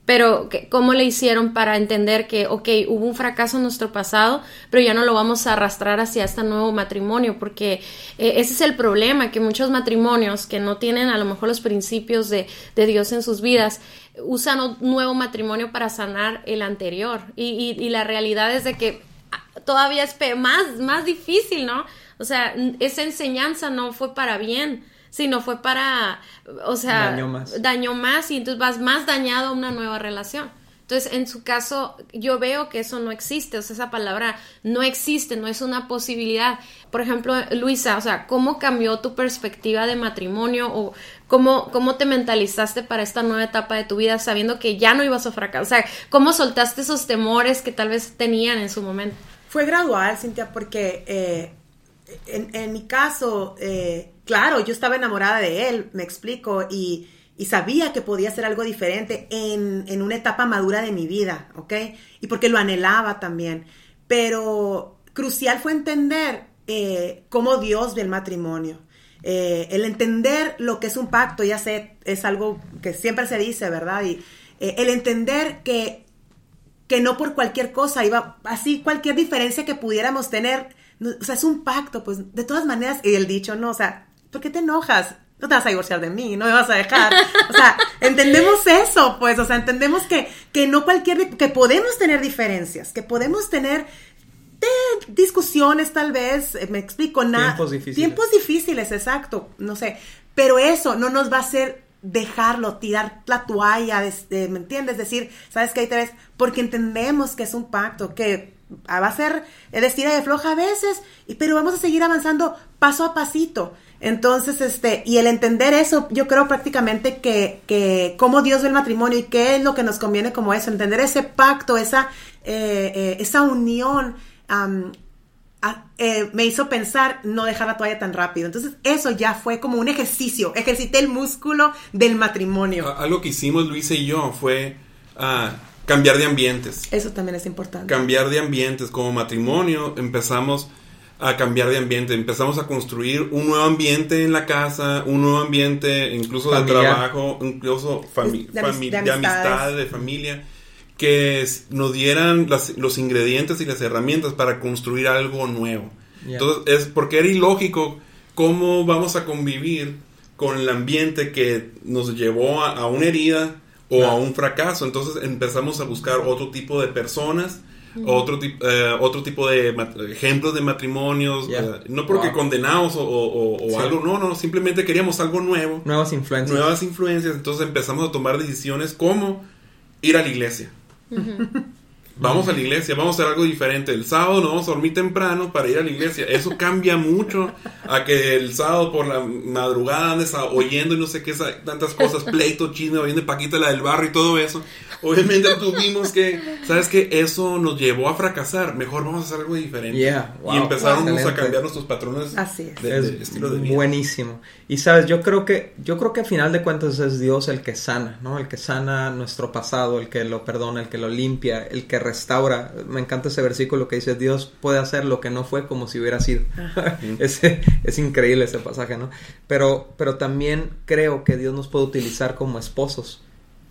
Pero, 0.05 0.49
¿qué- 0.49 0.69
¿cómo 0.69 0.93
le 0.93 1.03
hicieron 1.03 1.53
para 1.53 1.77
entender 1.77 2.27
que, 2.27 2.45
ok, 2.47 2.69
hubo 2.87 3.05
un 3.05 3.15
fracaso 3.15 3.57
en 3.57 3.63
nuestro 3.63 3.91
pasado, 3.91 4.41
pero 4.69 4.83
ya 4.83 4.93
no 4.93 5.03
lo 5.03 5.13
vamos 5.15 5.47
a 5.47 5.53
arrastrar 5.53 5.99
hacia 5.99 6.23
este 6.25 6.43
nuevo 6.43 6.71
matrimonio? 6.71 7.37
Porque 7.39 7.81
eh, 8.19 8.33
ese 8.37 8.53
es 8.53 8.61
el 8.61 8.75
problema, 8.75 9.31
que 9.31 9.39
muchos 9.39 9.71
matrimonios 9.71 10.45
que 10.45 10.59
no 10.59 10.77
tienen 10.77 11.09
a 11.09 11.17
lo 11.17 11.25
mejor 11.25 11.49
los 11.49 11.59
principios 11.59 12.29
de, 12.29 12.45
de 12.75 12.85
Dios 12.85 13.11
en 13.13 13.23
sus 13.23 13.41
vidas, 13.41 13.81
usan 14.23 14.59
un 14.61 14.77
nuevo 14.79 15.13
matrimonio 15.15 15.71
para 15.71 15.89
sanar 15.89 16.43
el 16.45 16.61
anterior. 16.61 17.21
Y, 17.35 17.75
y- 17.79 17.83
y 17.83 17.89
la 17.89 18.03
realidad 18.03 18.53
es 18.55 18.63
de 18.63 18.75
que 18.77 19.01
ah, 19.31 19.43
todavía 19.65 20.03
es 20.03 20.15
más, 20.37 20.77
más 20.79 21.05
difícil, 21.05 21.65
¿no? 21.65 21.83
O 22.19 22.23
sea, 22.25 22.55
esa 22.79 23.03
enseñanza 23.03 23.69
no 23.69 23.91
fue 23.91 24.13
para 24.15 24.37
bien, 24.37 24.85
sino 25.15 25.39
fue 25.39 25.61
para, 25.61 26.19
o 26.65 26.75
sea, 26.75 27.11
Dañó 27.11 27.29
más. 27.29 27.61
dañó 27.61 27.93
más 27.93 28.31
y 28.31 28.35
entonces 28.35 28.59
vas 28.59 28.79
más 28.79 29.05
dañado 29.05 29.47
a 29.47 29.51
una 29.53 29.71
nueva 29.71 29.97
relación. 29.97 30.51
Entonces, 30.81 31.13
en 31.13 31.25
su 31.25 31.41
caso, 31.43 31.95
yo 32.11 32.37
veo 32.37 32.67
que 32.67 32.79
eso 32.81 32.99
no 32.99 33.11
existe, 33.11 33.57
o 33.57 33.61
sea, 33.61 33.75
esa 33.75 33.89
palabra 33.89 34.35
no 34.61 34.83
existe, 34.83 35.37
no 35.37 35.47
es 35.47 35.61
una 35.61 35.87
posibilidad. 35.87 36.59
Por 36.91 36.99
ejemplo, 36.99 37.33
Luisa, 37.51 37.95
o 37.97 38.01
sea, 38.01 38.27
¿cómo 38.27 38.59
cambió 38.59 38.99
tu 38.99 39.15
perspectiva 39.15 39.87
de 39.87 39.95
matrimonio 39.95 40.67
o 40.71 40.93
cómo, 41.27 41.71
cómo 41.71 41.95
te 41.95 42.03
mentalizaste 42.05 42.83
para 42.83 43.01
esta 43.01 43.23
nueva 43.23 43.45
etapa 43.45 43.75
de 43.75 43.85
tu 43.85 43.95
vida 43.95 44.19
sabiendo 44.19 44.59
que 44.59 44.75
ya 44.77 44.93
no 44.95 45.03
ibas 45.05 45.25
a 45.25 45.31
fracasar? 45.31 45.61
O 45.61 45.65
sea, 45.65 45.85
¿cómo 46.09 46.33
soltaste 46.33 46.81
esos 46.81 47.07
temores 47.07 47.61
que 47.61 47.71
tal 47.71 47.87
vez 47.87 48.17
tenían 48.17 48.57
en 48.57 48.69
su 48.69 48.81
momento? 48.81 49.15
Fue 49.47 49.65
gradual, 49.65 50.17
Cintia, 50.17 50.51
porque 50.51 51.05
eh, 51.07 51.53
en, 52.27 52.53
en 52.53 52.73
mi 52.73 52.85
caso, 52.85 53.55
eh, 53.61 54.11
claro, 54.25 54.59
yo 54.63 54.73
estaba 54.73 54.95
enamorada 54.95 55.39
de 55.39 55.69
él, 55.69 55.89
me 55.93 56.03
explico, 56.03 56.67
y, 56.69 57.07
y 57.37 57.45
sabía 57.45 57.93
que 57.93 58.01
podía 58.01 58.29
hacer 58.29 58.45
algo 58.45 58.63
diferente 58.63 59.27
en, 59.29 59.85
en 59.87 60.01
una 60.01 60.15
etapa 60.15 60.45
madura 60.45 60.81
de 60.81 60.91
mi 60.91 61.07
vida, 61.07 61.49
¿ok? 61.55 61.73
Y 62.21 62.27
porque 62.27 62.49
lo 62.49 62.57
anhelaba 62.57 63.19
también. 63.19 63.65
Pero 64.07 64.99
crucial 65.13 65.59
fue 65.59 65.71
entender 65.71 66.45
eh, 66.67 67.25
cómo 67.29 67.57
Dios 67.57 67.95
ve 67.95 68.01
el 68.01 68.09
matrimonio. 68.09 68.81
Eh, 69.23 69.67
el 69.71 69.85
entender 69.85 70.55
lo 70.59 70.79
que 70.79 70.87
es 70.87 70.97
un 70.97 71.07
pacto, 71.07 71.43
ya 71.43 71.57
sé, 71.57 71.97
es 72.03 72.25
algo 72.25 72.59
que 72.81 72.93
siempre 72.93 73.27
se 73.27 73.37
dice, 73.37 73.69
¿verdad? 73.69 74.03
Y 74.03 74.23
eh, 74.59 74.75
el 74.77 74.89
entender 74.89 75.61
que 75.63 76.05
que 76.87 77.01
no 77.01 77.17
por 77.17 77.33
cualquier 77.33 77.71
cosa 77.71 78.05
iba, 78.05 78.37
así 78.43 78.81
cualquier 78.81 79.15
diferencia 79.15 79.65
que 79.65 79.75
pudiéramos 79.75 80.29
tener, 80.29 80.69
o 81.01 81.23
sea, 81.23 81.35
es 81.35 81.43
un 81.43 81.63
pacto, 81.63 82.03
pues 82.03 82.33
de 82.33 82.43
todas 82.43 82.65
maneras, 82.65 82.99
y 83.03 83.15
el 83.15 83.27
dicho, 83.27 83.55
no, 83.55 83.71
o 83.71 83.73
sea, 83.73 84.07
¿por 84.35 84.41
qué 84.41 84.49
te 84.49 84.59
enojas? 84.59 85.15
No 85.39 85.47
te 85.47 85.55
vas 85.55 85.65
a 85.65 85.69
divorciar 85.69 86.01
de 86.01 86.09
mí, 86.09 86.35
no 86.35 86.43
me 86.43 86.51
vas 86.51 86.69
a 86.69 86.73
dejar. 86.73 87.13
O 87.49 87.53
sea, 87.53 87.77
entendemos 88.01 88.67
eso, 88.67 89.15
pues, 89.17 89.39
o 89.39 89.45
sea, 89.45 89.55
entendemos 89.55 90.03
que, 90.03 90.27
que 90.51 90.67
no 90.67 90.83
cualquier, 90.83 91.37
que 91.37 91.47
podemos 91.47 91.97
tener 91.97 92.19
diferencias, 92.19 92.91
que 92.91 93.01
podemos 93.01 93.49
tener 93.49 93.85
de 94.59 95.13
discusiones 95.13 95.93
tal 95.93 96.11
vez, 96.11 96.55
eh, 96.55 96.67
me 96.69 96.79
explico, 96.79 97.23
nada. 97.23 97.45
Tiempos 97.45 97.71
difíciles. 97.71 97.95
Tiempos 97.95 98.31
difíciles, 98.31 98.91
exacto, 98.91 99.47
no 99.57 99.77
sé, 99.77 99.97
pero 100.33 100.59
eso 100.59 100.95
no 100.95 101.09
nos 101.09 101.31
va 101.31 101.37
a 101.37 101.41
hacer 101.41 101.85
dejarlo, 102.01 102.75
tirar 102.75 103.21
la 103.25 103.45
toalla, 103.45 104.05
eh, 104.05 104.47
¿me 104.49 104.59
entiendes? 104.59 104.97
Decir, 104.97 105.31
¿sabes 105.49 105.71
qué? 105.71 105.79
Ahí 105.79 105.87
te 105.87 105.95
ves, 105.95 106.11
porque 106.35 106.59
entendemos 106.59 107.37
que 107.37 107.43
es 107.43 107.53
un 107.53 107.71
pacto, 107.71 108.13
que 108.13 108.53
va 108.89 109.07
a 109.07 109.15
ser 109.15 109.45
eh, 109.71 109.79
de 109.79 109.87
estira 109.87 110.11
y 110.11 110.15
de 110.17 110.23
floja 110.23 110.51
a 110.51 110.55
veces, 110.55 111.01
y, 111.25 111.35
pero 111.35 111.55
vamos 111.55 111.73
a 111.73 111.77
seguir 111.77 112.03
avanzando 112.03 112.57
paso 112.79 113.05
a 113.05 113.13
pasito. 113.13 113.73
Entonces, 114.05 114.61
este, 114.61 115.01
y 115.05 115.17
el 115.17 115.25
entender 115.25 115.73
eso, 115.73 116.07
yo 116.11 116.27
creo 116.27 116.47
prácticamente 116.47 117.17
que, 117.17 117.61
que 117.65 118.13
cómo 118.17 118.43
Dios 118.43 118.61
ve 118.61 118.67
el 118.67 118.73
matrimonio 118.75 119.17
y 119.17 119.23
qué 119.23 119.55
es 119.55 119.63
lo 119.63 119.73
que 119.73 119.81
nos 119.81 119.97
conviene 119.97 120.31
como 120.31 120.53
eso, 120.53 120.69
entender 120.69 120.99
ese 120.99 121.23
pacto, 121.23 121.75
esa, 121.75 122.09
eh, 122.43 122.91
eh, 122.95 123.17
esa 123.19 123.41
unión, 123.41 124.15
am, 124.47 124.91
a- 125.63 125.85
eh, 125.97 126.29
me 126.33 126.45
hizo 126.45 126.69
pensar 126.69 127.19
no 127.23 127.45
dejar 127.45 127.65
la 127.65 127.77
toalla 127.77 127.97
tan 127.97 128.13
rápido. 128.13 128.45
Entonces, 128.45 128.73
eso 128.83 129.09
ya 129.09 129.33
fue 129.33 129.59
como 129.59 129.79
un 129.79 129.87
ejercicio, 129.87 130.53
ejercité 130.55 130.99
el 130.99 131.07
músculo 131.07 131.73
del 131.91 132.13
matrimonio. 132.15 132.95
Algo 132.97 133.21
que 133.21 133.29
hicimos 133.29 133.65
Luisa 133.65 133.95
y 133.95 134.05
yo 134.05 134.31
fue 134.39 134.77
ah, 135.17 135.53
cambiar 135.87 136.19
de 136.19 136.25
ambientes. 136.25 136.83
Eso 136.91 137.09
también 137.11 137.35
es 137.35 137.47
importante. 137.47 137.87
cambiar 137.87 138.29
de 138.29 138.37
ambientes. 138.37 138.91
Como 138.91 139.11
matrimonio 139.13 139.95
empezamos 139.97 140.69
a 141.19 141.37
cambiar 141.37 141.69
de 141.69 141.77
ambiente, 141.77 142.13
empezamos 142.13 142.57
a 142.57 142.67
construir 142.67 143.21
un 143.31 143.47
nuevo 143.47 143.63
ambiente 143.63 144.23
en 144.23 144.33
la 144.33 144.45
casa, 144.45 145.03
un 145.05 145.21
nuevo 145.21 145.37
ambiente 145.39 146.13
incluso 146.13 146.51
de 146.51 146.57
trabajo, 146.81 147.39
incluso 147.41 148.01
fami- 148.13 148.47
De 148.47 148.59
amis- 148.61 148.75
fami- 148.75 148.89
de 148.91 149.01
de, 149.01 149.11
amistades. 149.11 149.45
amistad, 149.51 149.77
de 149.77 149.85
familia, 149.85 150.43
que 150.97 151.41
es- 151.41 151.67
nos 151.69 151.93
dieran 151.93 152.47
las- 152.49 152.77
los 152.77 152.97
ingredientes 152.97 153.61
y 153.61 153.65
las 153.65 153.79
herramientas 153.81 154.33
para 154.33 154.59
construir 154.59 155.07
algo 155.07 155.47
nuevo. 155.47 155.89
Entonces, 156.27 156.73
es 156.79 156.85
porque 156.87 157.19
era 157.19 157.27
ilógico 157.29 157.99
cómo 158.33 158.83
vamos 158.85 159.15
a 159.15 159.23
convivir 159.25 159.95
con 160.35 160.57
el 160.57 160.67
ambiente 160.67 161.31
que 161.31 161.69
nos 161.85 162.15
llevó 162.17 162.61
a, 162.63 162.71
a 162.77 162.87
una 162.87 163.05
herida 163.05 163.55
o 163.89 164.03
a 164.03 164.15
un 164.15 164.33
fracaso. 164.35 164.83
Entonces 164.85 165.23
empezamos 165.23 165.79
a 165.79 165.85
buscar 165.85 166.19
otro 166.25 166.49
tipo 166.49 166.81
de 166.81 166.87
personas, 166.89 167.61
otro, 168.05 168.39
tip- 168.39 168.61
eh, 168.61 168.95
otro 168.99 169.23
tipo 169.23 169.47
de 169.47 169.69
ejemplos 170.11 170.53
de 170.53 170.61
matrimonios, 170.61 171.47
eh, 171.49 171.81
no 171.87 172.05
porque 172.05 172.27
Wow. 172.27 172.35
condenados 172.37 172.95
o, 172.95 173.03
o- 173.03 173.55
o 173.65 173.69
Sí. 173.69 173.75
algo, 173.75 174.01
no, 174.05 174.17
no, 174.19 174.35
simplemente 174.35 174.83
queríamos 174.85 175.19
algo 175.19 175.39
nuevo, 175.41 175.81
Nuevas 175.85 176.11
influencias. 176.13 176.57
nuevas 176.59 176.83
influencias. 176.83 177.35
Entonces 177.35 177.65
empezamos 177.67 178.07
a 178.09 178.11
tomar 178.11 178.37
decisiones 178.37 178.93
como 178.93 179.45
ir 180.01 180.17
a 180.17 180.21
la 180.21 180.27
iglesia. 180.27 180.69
Vamos 182.17 182.47
a 182.47 182.53
la 182.53 182.59
iglesia, 182.59 182.95
vamos 182.95 183.19
a 183.19 183.23
hacer 183.23 183.33
algo 183.33 183.43
diferente. 183.43 183.91
El 183.91 184.05
sábado 184.05 184.39
nos 184.39 184.49
vamos 184.51 184.67
a 184.69 184.71
dormir 184.71 184.93
temprano 184.93 185.51
para 185.51 185.67
ir 185.67 185.77
a 185.77 185.81
la 185.81 185.89
iglesia. 185.89 186.25
Eso 186.25 186.55
cambia 186.57 186.95
mucho 186.95 187.51
a 187.87 188.05
que 188.05 188.35
el 188.35 188.53
sábado 188.53 188.91
por 188.91 189.05
la 189.05 189.19
madrugada 189.19 190.13
andes 190.13 190.33
oyendo 190.33 190.95
y 190.95 190.97
no 190.97 191.07
sé 191.07 191.21
qué, 191.23 191.33
tantas 191.33 191.93
cosas, 191.93 192.23
pleito, 192.23 192.71
chisme, 192.71 192.99
oyendo 192.99 193.25
Paquita 193.25 193.57
la 193.57 193.69
del 193.69 193.81
barrio 193.81 194.09
y 194.09 194.13
todo 194.13 194.37
eso. 194.37 194.63
Obviamente 195.01 195.49
tuvimos 195.59 196.11
que, 196.11 196.39
¿sabes 196.65 196.87
qué? 196.87 197.09
Eso 197.11 197.59
nos 197.59 197.77
llevó 197.77 198.07
a 198.07 198.15
fracasar. 198.15 198.75
Mejor 198.75 199.03
vamos 199.03 199.23
a 199.23 199.25
hacer 199.25 199.41
algo 199.41 199.55
diferente. 199.55 199.97
Yeah, 199.97 200.35
wow, 200.41 200.53
y 200.53 200.57
empezaron 200.57 201.07
a 201.09 201.35
cambiar 201.35 201.61
nuestros 201.61 201.85
patrones 201.85 202.37
Así 202.37 202.71
es. 202.75 202.81
de, 202.81 203.01
de 203.01 203.15
es 203.17 203.21
estilo 203.21 203.49
de 203.49 203.59
vida. 203.59 203.75
buenísimo. 203.75 204.39
Y 204.67 204.77
sabes, 204.77 205.05
yo 205.05 205.21
creo 205.21 205.45
que 205.45 205.73
yo 205.83 205.97
creo 205.97 206.13
que 206.13 206.21
a 206.21 206.25
final 206.25 206.51
de 206.51 206.63
cuentas 206.63 206.97
es 206.99 207.19
Dios 207.19 207.49
el 207.49 207.61
que 207.61 207.75
sana, 207.75 208.19
¿no? 208.23 208.39
El 208.39 208.47
que 208.47 208.57
sana 208.57 209.09
nuestro 209.11 209.51
pasado, 209.51 209.99
el 209.99 210.09
que 210.09 210.23
lo 210.23 210.43
perdona, 210.45 210.81
el 210.81 210.89
que 210.89 210.97
lo 210.97 211.09
limpia, 211.09 211.63
el 211.67 211.85
que 211.85 211.99
restaura. 212.05 212.73
Me 212.87 213.01
encanta 213.01 213.27
ese 213.27 213.41
versículo 213.41 213.87
que 213.87 213.97
dice 213.97 214.15
Dios 214.15 214.53
puede 214.61 214.79
hacer 214.79 215.03
lo 215.03 215.19
que 215.19 215.29
no 215.29 215.43
fue 215.43 215.67
como 215.67 215.87
si 215.87 215.99
hubiera 215.99 216.21
sido. 216.21 216.43
ese, 217.19 217.61
es 217.83 217.99
increíble 217.99 218.45
ese 218.45 218.59
pasaje, 218.59 218.97
¿no? 218.97 219.09
Pero 219.47 219.93
pero 219.97 220.15
también 220.15 220.69
creo 220.85 221.23
que 221.23 221.35
Dios 221.35 221.53
nos 221.53 221.67
puede 221.67 221.85
utilizar 221.85 222.35
como 222.35 222.59
esposos 222.59 223.21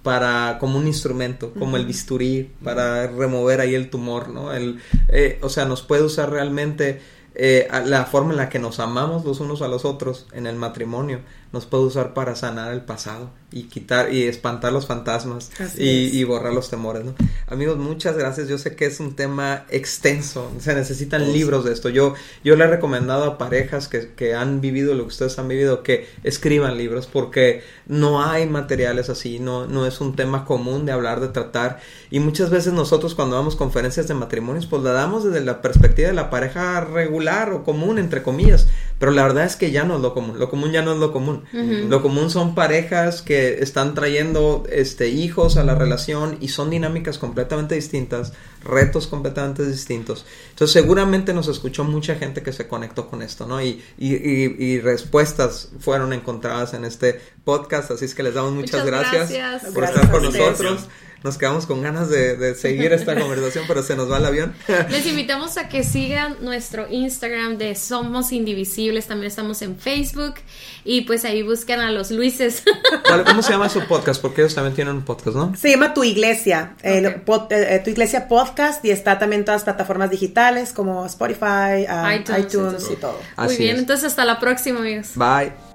para 0.05 0.59
como 0.61 0.79
un 0.79 0.87
instrumento, 0.87 1.53
como 1.59 1.79
el 1.79 1.87
bisturí 1.87 2.53
para 2.63 3.07
remover 3.07 3.61
ahí 3.61 3.75
el 3.75 3.89
tumor, 3.89 4.29
¿no? 4.29 4.53
El, 4.53 4.81
eh, 5.09 5.39
o 5.41 5.49
sea, 5.49 5.65
nos 5.65 5.81
puede 5.81 6.03
usar 6.03 6.31
realmente 6.31 7.01
eh, 7.35 7.67
la 7.87 8.05
forma 8.05 8.33
en 8.33 8.37
la 8.37 8.49
que 8.51 8.59
nos 8.59 8.79
amamos 8.81 9.25
los 9.25 9.41
unos 9.41 9.63
a 9.63 9.69
los 9.69 9.87
otros 9.87 10.27
en 10.33 10.47
el 10.47 10.57
matrimonio, 10.57 11.21
nos 11.55 11.67
puede 11.67 11.85
usar 11.85 12.15
para 12.15 12.35
sanar 12.35 12.75
el 12.75 12.83
pasado 12.83 13.31
y 13.53 13.65
quitar 13.65 14.13
y 14.13 14.25
espantar 14.25 14.73
los 14.73 14.87
fantasmas 14.87 15.53
y 15.79 16.25
borrar 16.25 16.53
los 16.53 16.69
temores, 16.69 17.05
¿no? 17.05 17.15
Amigos, 17.47 17.79
muchas 17.79 18.19
gracias. 18.19 18.49
Yo 18.49 18.59
sé 18.59 18.75
que 18.75 18.87
es 18.87 18.99
un 18.99 19.15
tema 19.15 19.65
extenso, 19.71 20.51
se 20.59 20.75
necesitan 20.75 21.33
libros 21.33 21.65
de 21.65 21.73
esto. 21.73 21.89
Yo, 21.89 22.15
yo 22.43 22.57
le 22.57 22.65
he 22.65 22.67
recomendado 22.67 23.23
a 23.25 23.39
parejas 23.39 23.87
que, 23.87 24.13
que 24.15 24.35
han 24.35 24.61
vivido 24.61 24.95
lo 24.95 25.05
que 25.05 25.09
ustedes 25.09 25.39
han 25.39 25.47
vivido 25.47 25.85
que 25.85 26.09
escriban 26.25 26.77
libros 26.77 27.07
porque 27.07 27.63
no 27.87 28.25
hay 28.25 28.47
materiales 28.49 29.09
así, 29.09 29.39
no, 29.39 29.67
no 29.69 29.87
es 29.87 30.01
un 30.01 30.17
tema 30.17 30.45
común 30.45 30.85
de 30.85 30.91
hablar, 30.91 31.21
de 31.21 31.29
tratar. 31.29 31.79
Y 32.11 32.19
muchas 32.19 32.51
veces 32.51 32.73
nosotros 32.73 33.15
cuando 33.15 33.37
damos 33.37 33.55
conferencias 33.55 34.09
de 34.09 34.15
matrimonios, 34.15 34.67
pues 34.67 34.83
la 34.83 34.91
damos 34.91 35.23
desde 35.23 35.45
la 35.45 35.63
perspectiva 35.63 36.09
de 36.09 36.15
la 36.15 36.29
pareja 36.29 36.81
regular 36.81 37.53
o 37.53 37.63
común, 37.63 38.01
entre 38.01 38.25
comillas. 38.25 38.67
Pero 38.99 39.13
la 39.13 39.23
verdad 39.23 39.45
es 39.45 39.55
que 39.55 39.71
ya 39.71 39.85
no 39.85 39.97
es 39.97 40.03
lo 40.03 40.13
común. 40.13 40.41
Lo 40.41 40.51
común 40.51 40.73
ya 40.73 40.83
no 40.83 40.93
es 40.93 40.99
lo 40.99 41.13
común. 41.13 41.44
Lo 41.53 42.03
común 42.03 42.31
son 42.31 42.55
parejas 42.55 43.23
que 43.23 43.59
están 43.63 43.95
trayendo 43.95 44.65
este 44.71 45.09
hijos 45.09 45.57
a 45.57 45.65
la 45.65 45.75
relación 45.75 46.39
y 46.41 46.49
son 46.49 46.71
dinámicas 46.71 47.19
completamente 47.19 47.75
distintas, 47.75 48.33
retos 48.65 49.07
completamente 49.07 49.65
distintos. 49.67 50.25
Entonces 50.51 50.73
seguramente 50.73 51.33
nos 51.35 51.49
escuchó 51.49 51.85
mucha 51.85 52.15
gente 52.15 52.43
que 52.43 52.53
se 52.53 52.67
conectó 52.69 53.09
con 53.09 53.23
esto, 53.23 53.47
¿no? 53.47 53.61
Y, 53.63 53.83
y, 53.99 54.15
y- 54.15 54.57
y 54.59 54.81
respuestas 54.81 55.69
fueron 55.81 56.13
encontradas 56.13 56.75
en 56.75 56.85
este 56.85 57.21
podcast, 57.45 57.91
así 57.91 58.05
es 58.07 58.15
que 58.15 58.23
les 58.23 58.35
damos 58.35 58.53
muchas, 58.53 58.85
Muchas 58.85 58.87
gracias, 58.87 59.31
gracias. 59.31 59.73
por 59.73 59.83
Gracias 59.83 60.05
estar 60.05 60.11
con 60.13 60.23
nosotros. 60.25 60.89
Nos 61.25 61.39
quedamos 61.39 61.65
con 61.65 61.81
ganas 61.81 62.11
de, 62.11 62.37
de 62.37 62.55
seguir 62.55 62.93
esta 62.93 63.15
conversación, 63.19 63.65
pero 63.67 63.83
se 63.83 63.97
nos 63.97 64.11
va 64.13 64.19
el 64.19 64.27
avión. 64.27 64.55
Les 64.91 65.07
invitamos 65.07 65.57
a 65.57 65.71
que 65.71 65.83
sigan 65.83 66.37
nuestro 66.43 66.87
Instagram 66.91 67.57
de 67.57 67.75
Somos 67.75 68.31
Indivisibles. 68.31 69.07
También 69.07 69.29
estamos 69.29 69.63
en 69.63 69.79
Facebook. 69.79 70.35
Y 70.85 71.01
pues 71.03 71.25
ahí 71.25 71.43
buscan 71.43 71.81
a 71.81 71.91
los 71.91 72.11
Luises. 72.11 72.63
¿Cuál- 73.09 73.25
¿Cómo 73.25 73.41
se 73.43 73.53
llama 73.53 73.71
su 73.71 73.81
podcast? 73.87 74.21
Porque 74.21 74.43
ellos 74.43 74.55
también 74.55 74.75
tienen 74.75 74.97
un 74.97 75.03
podcast, 75.03 75.35
¿no? 75.35 75.57
Se 75.57 75.71
llama 75.71 75.95
Tu 75.95 76.05
Iglesia, 76.05 76.77
pod- 77.25 77.51
eh, 77.51 77.77
eh, 77.77 77.81
Tu 77.83 77.89
Iglesia 77.91 78.29
Podcast 78.29 78.85
y 78.85 78.91
está 78.91 79.19
también 79.19 79.41
en 79.41 79.45
todas 79.47 79.63
las 79.63 79.65
plataformas 79.65 80.11
digitales 80.11 80.75
como 80.75 81.07
Spotify, 81.07 81.87
ah, 81.89 82.15
iTunes, 82.39 82.87
y 82.93 82.97
todo. 82.97 83.13
Muy 83.39 83.47
Así 83.47 83.57
bien, 83.57 83.77
es. 83.77 83.81
entonces 83.81 84.05
hasta 84.09 84.27
la 84.27 84.39
próxima, 84.39 84.81
amigos. 84.81 85.13
Bye. 85.15 85.74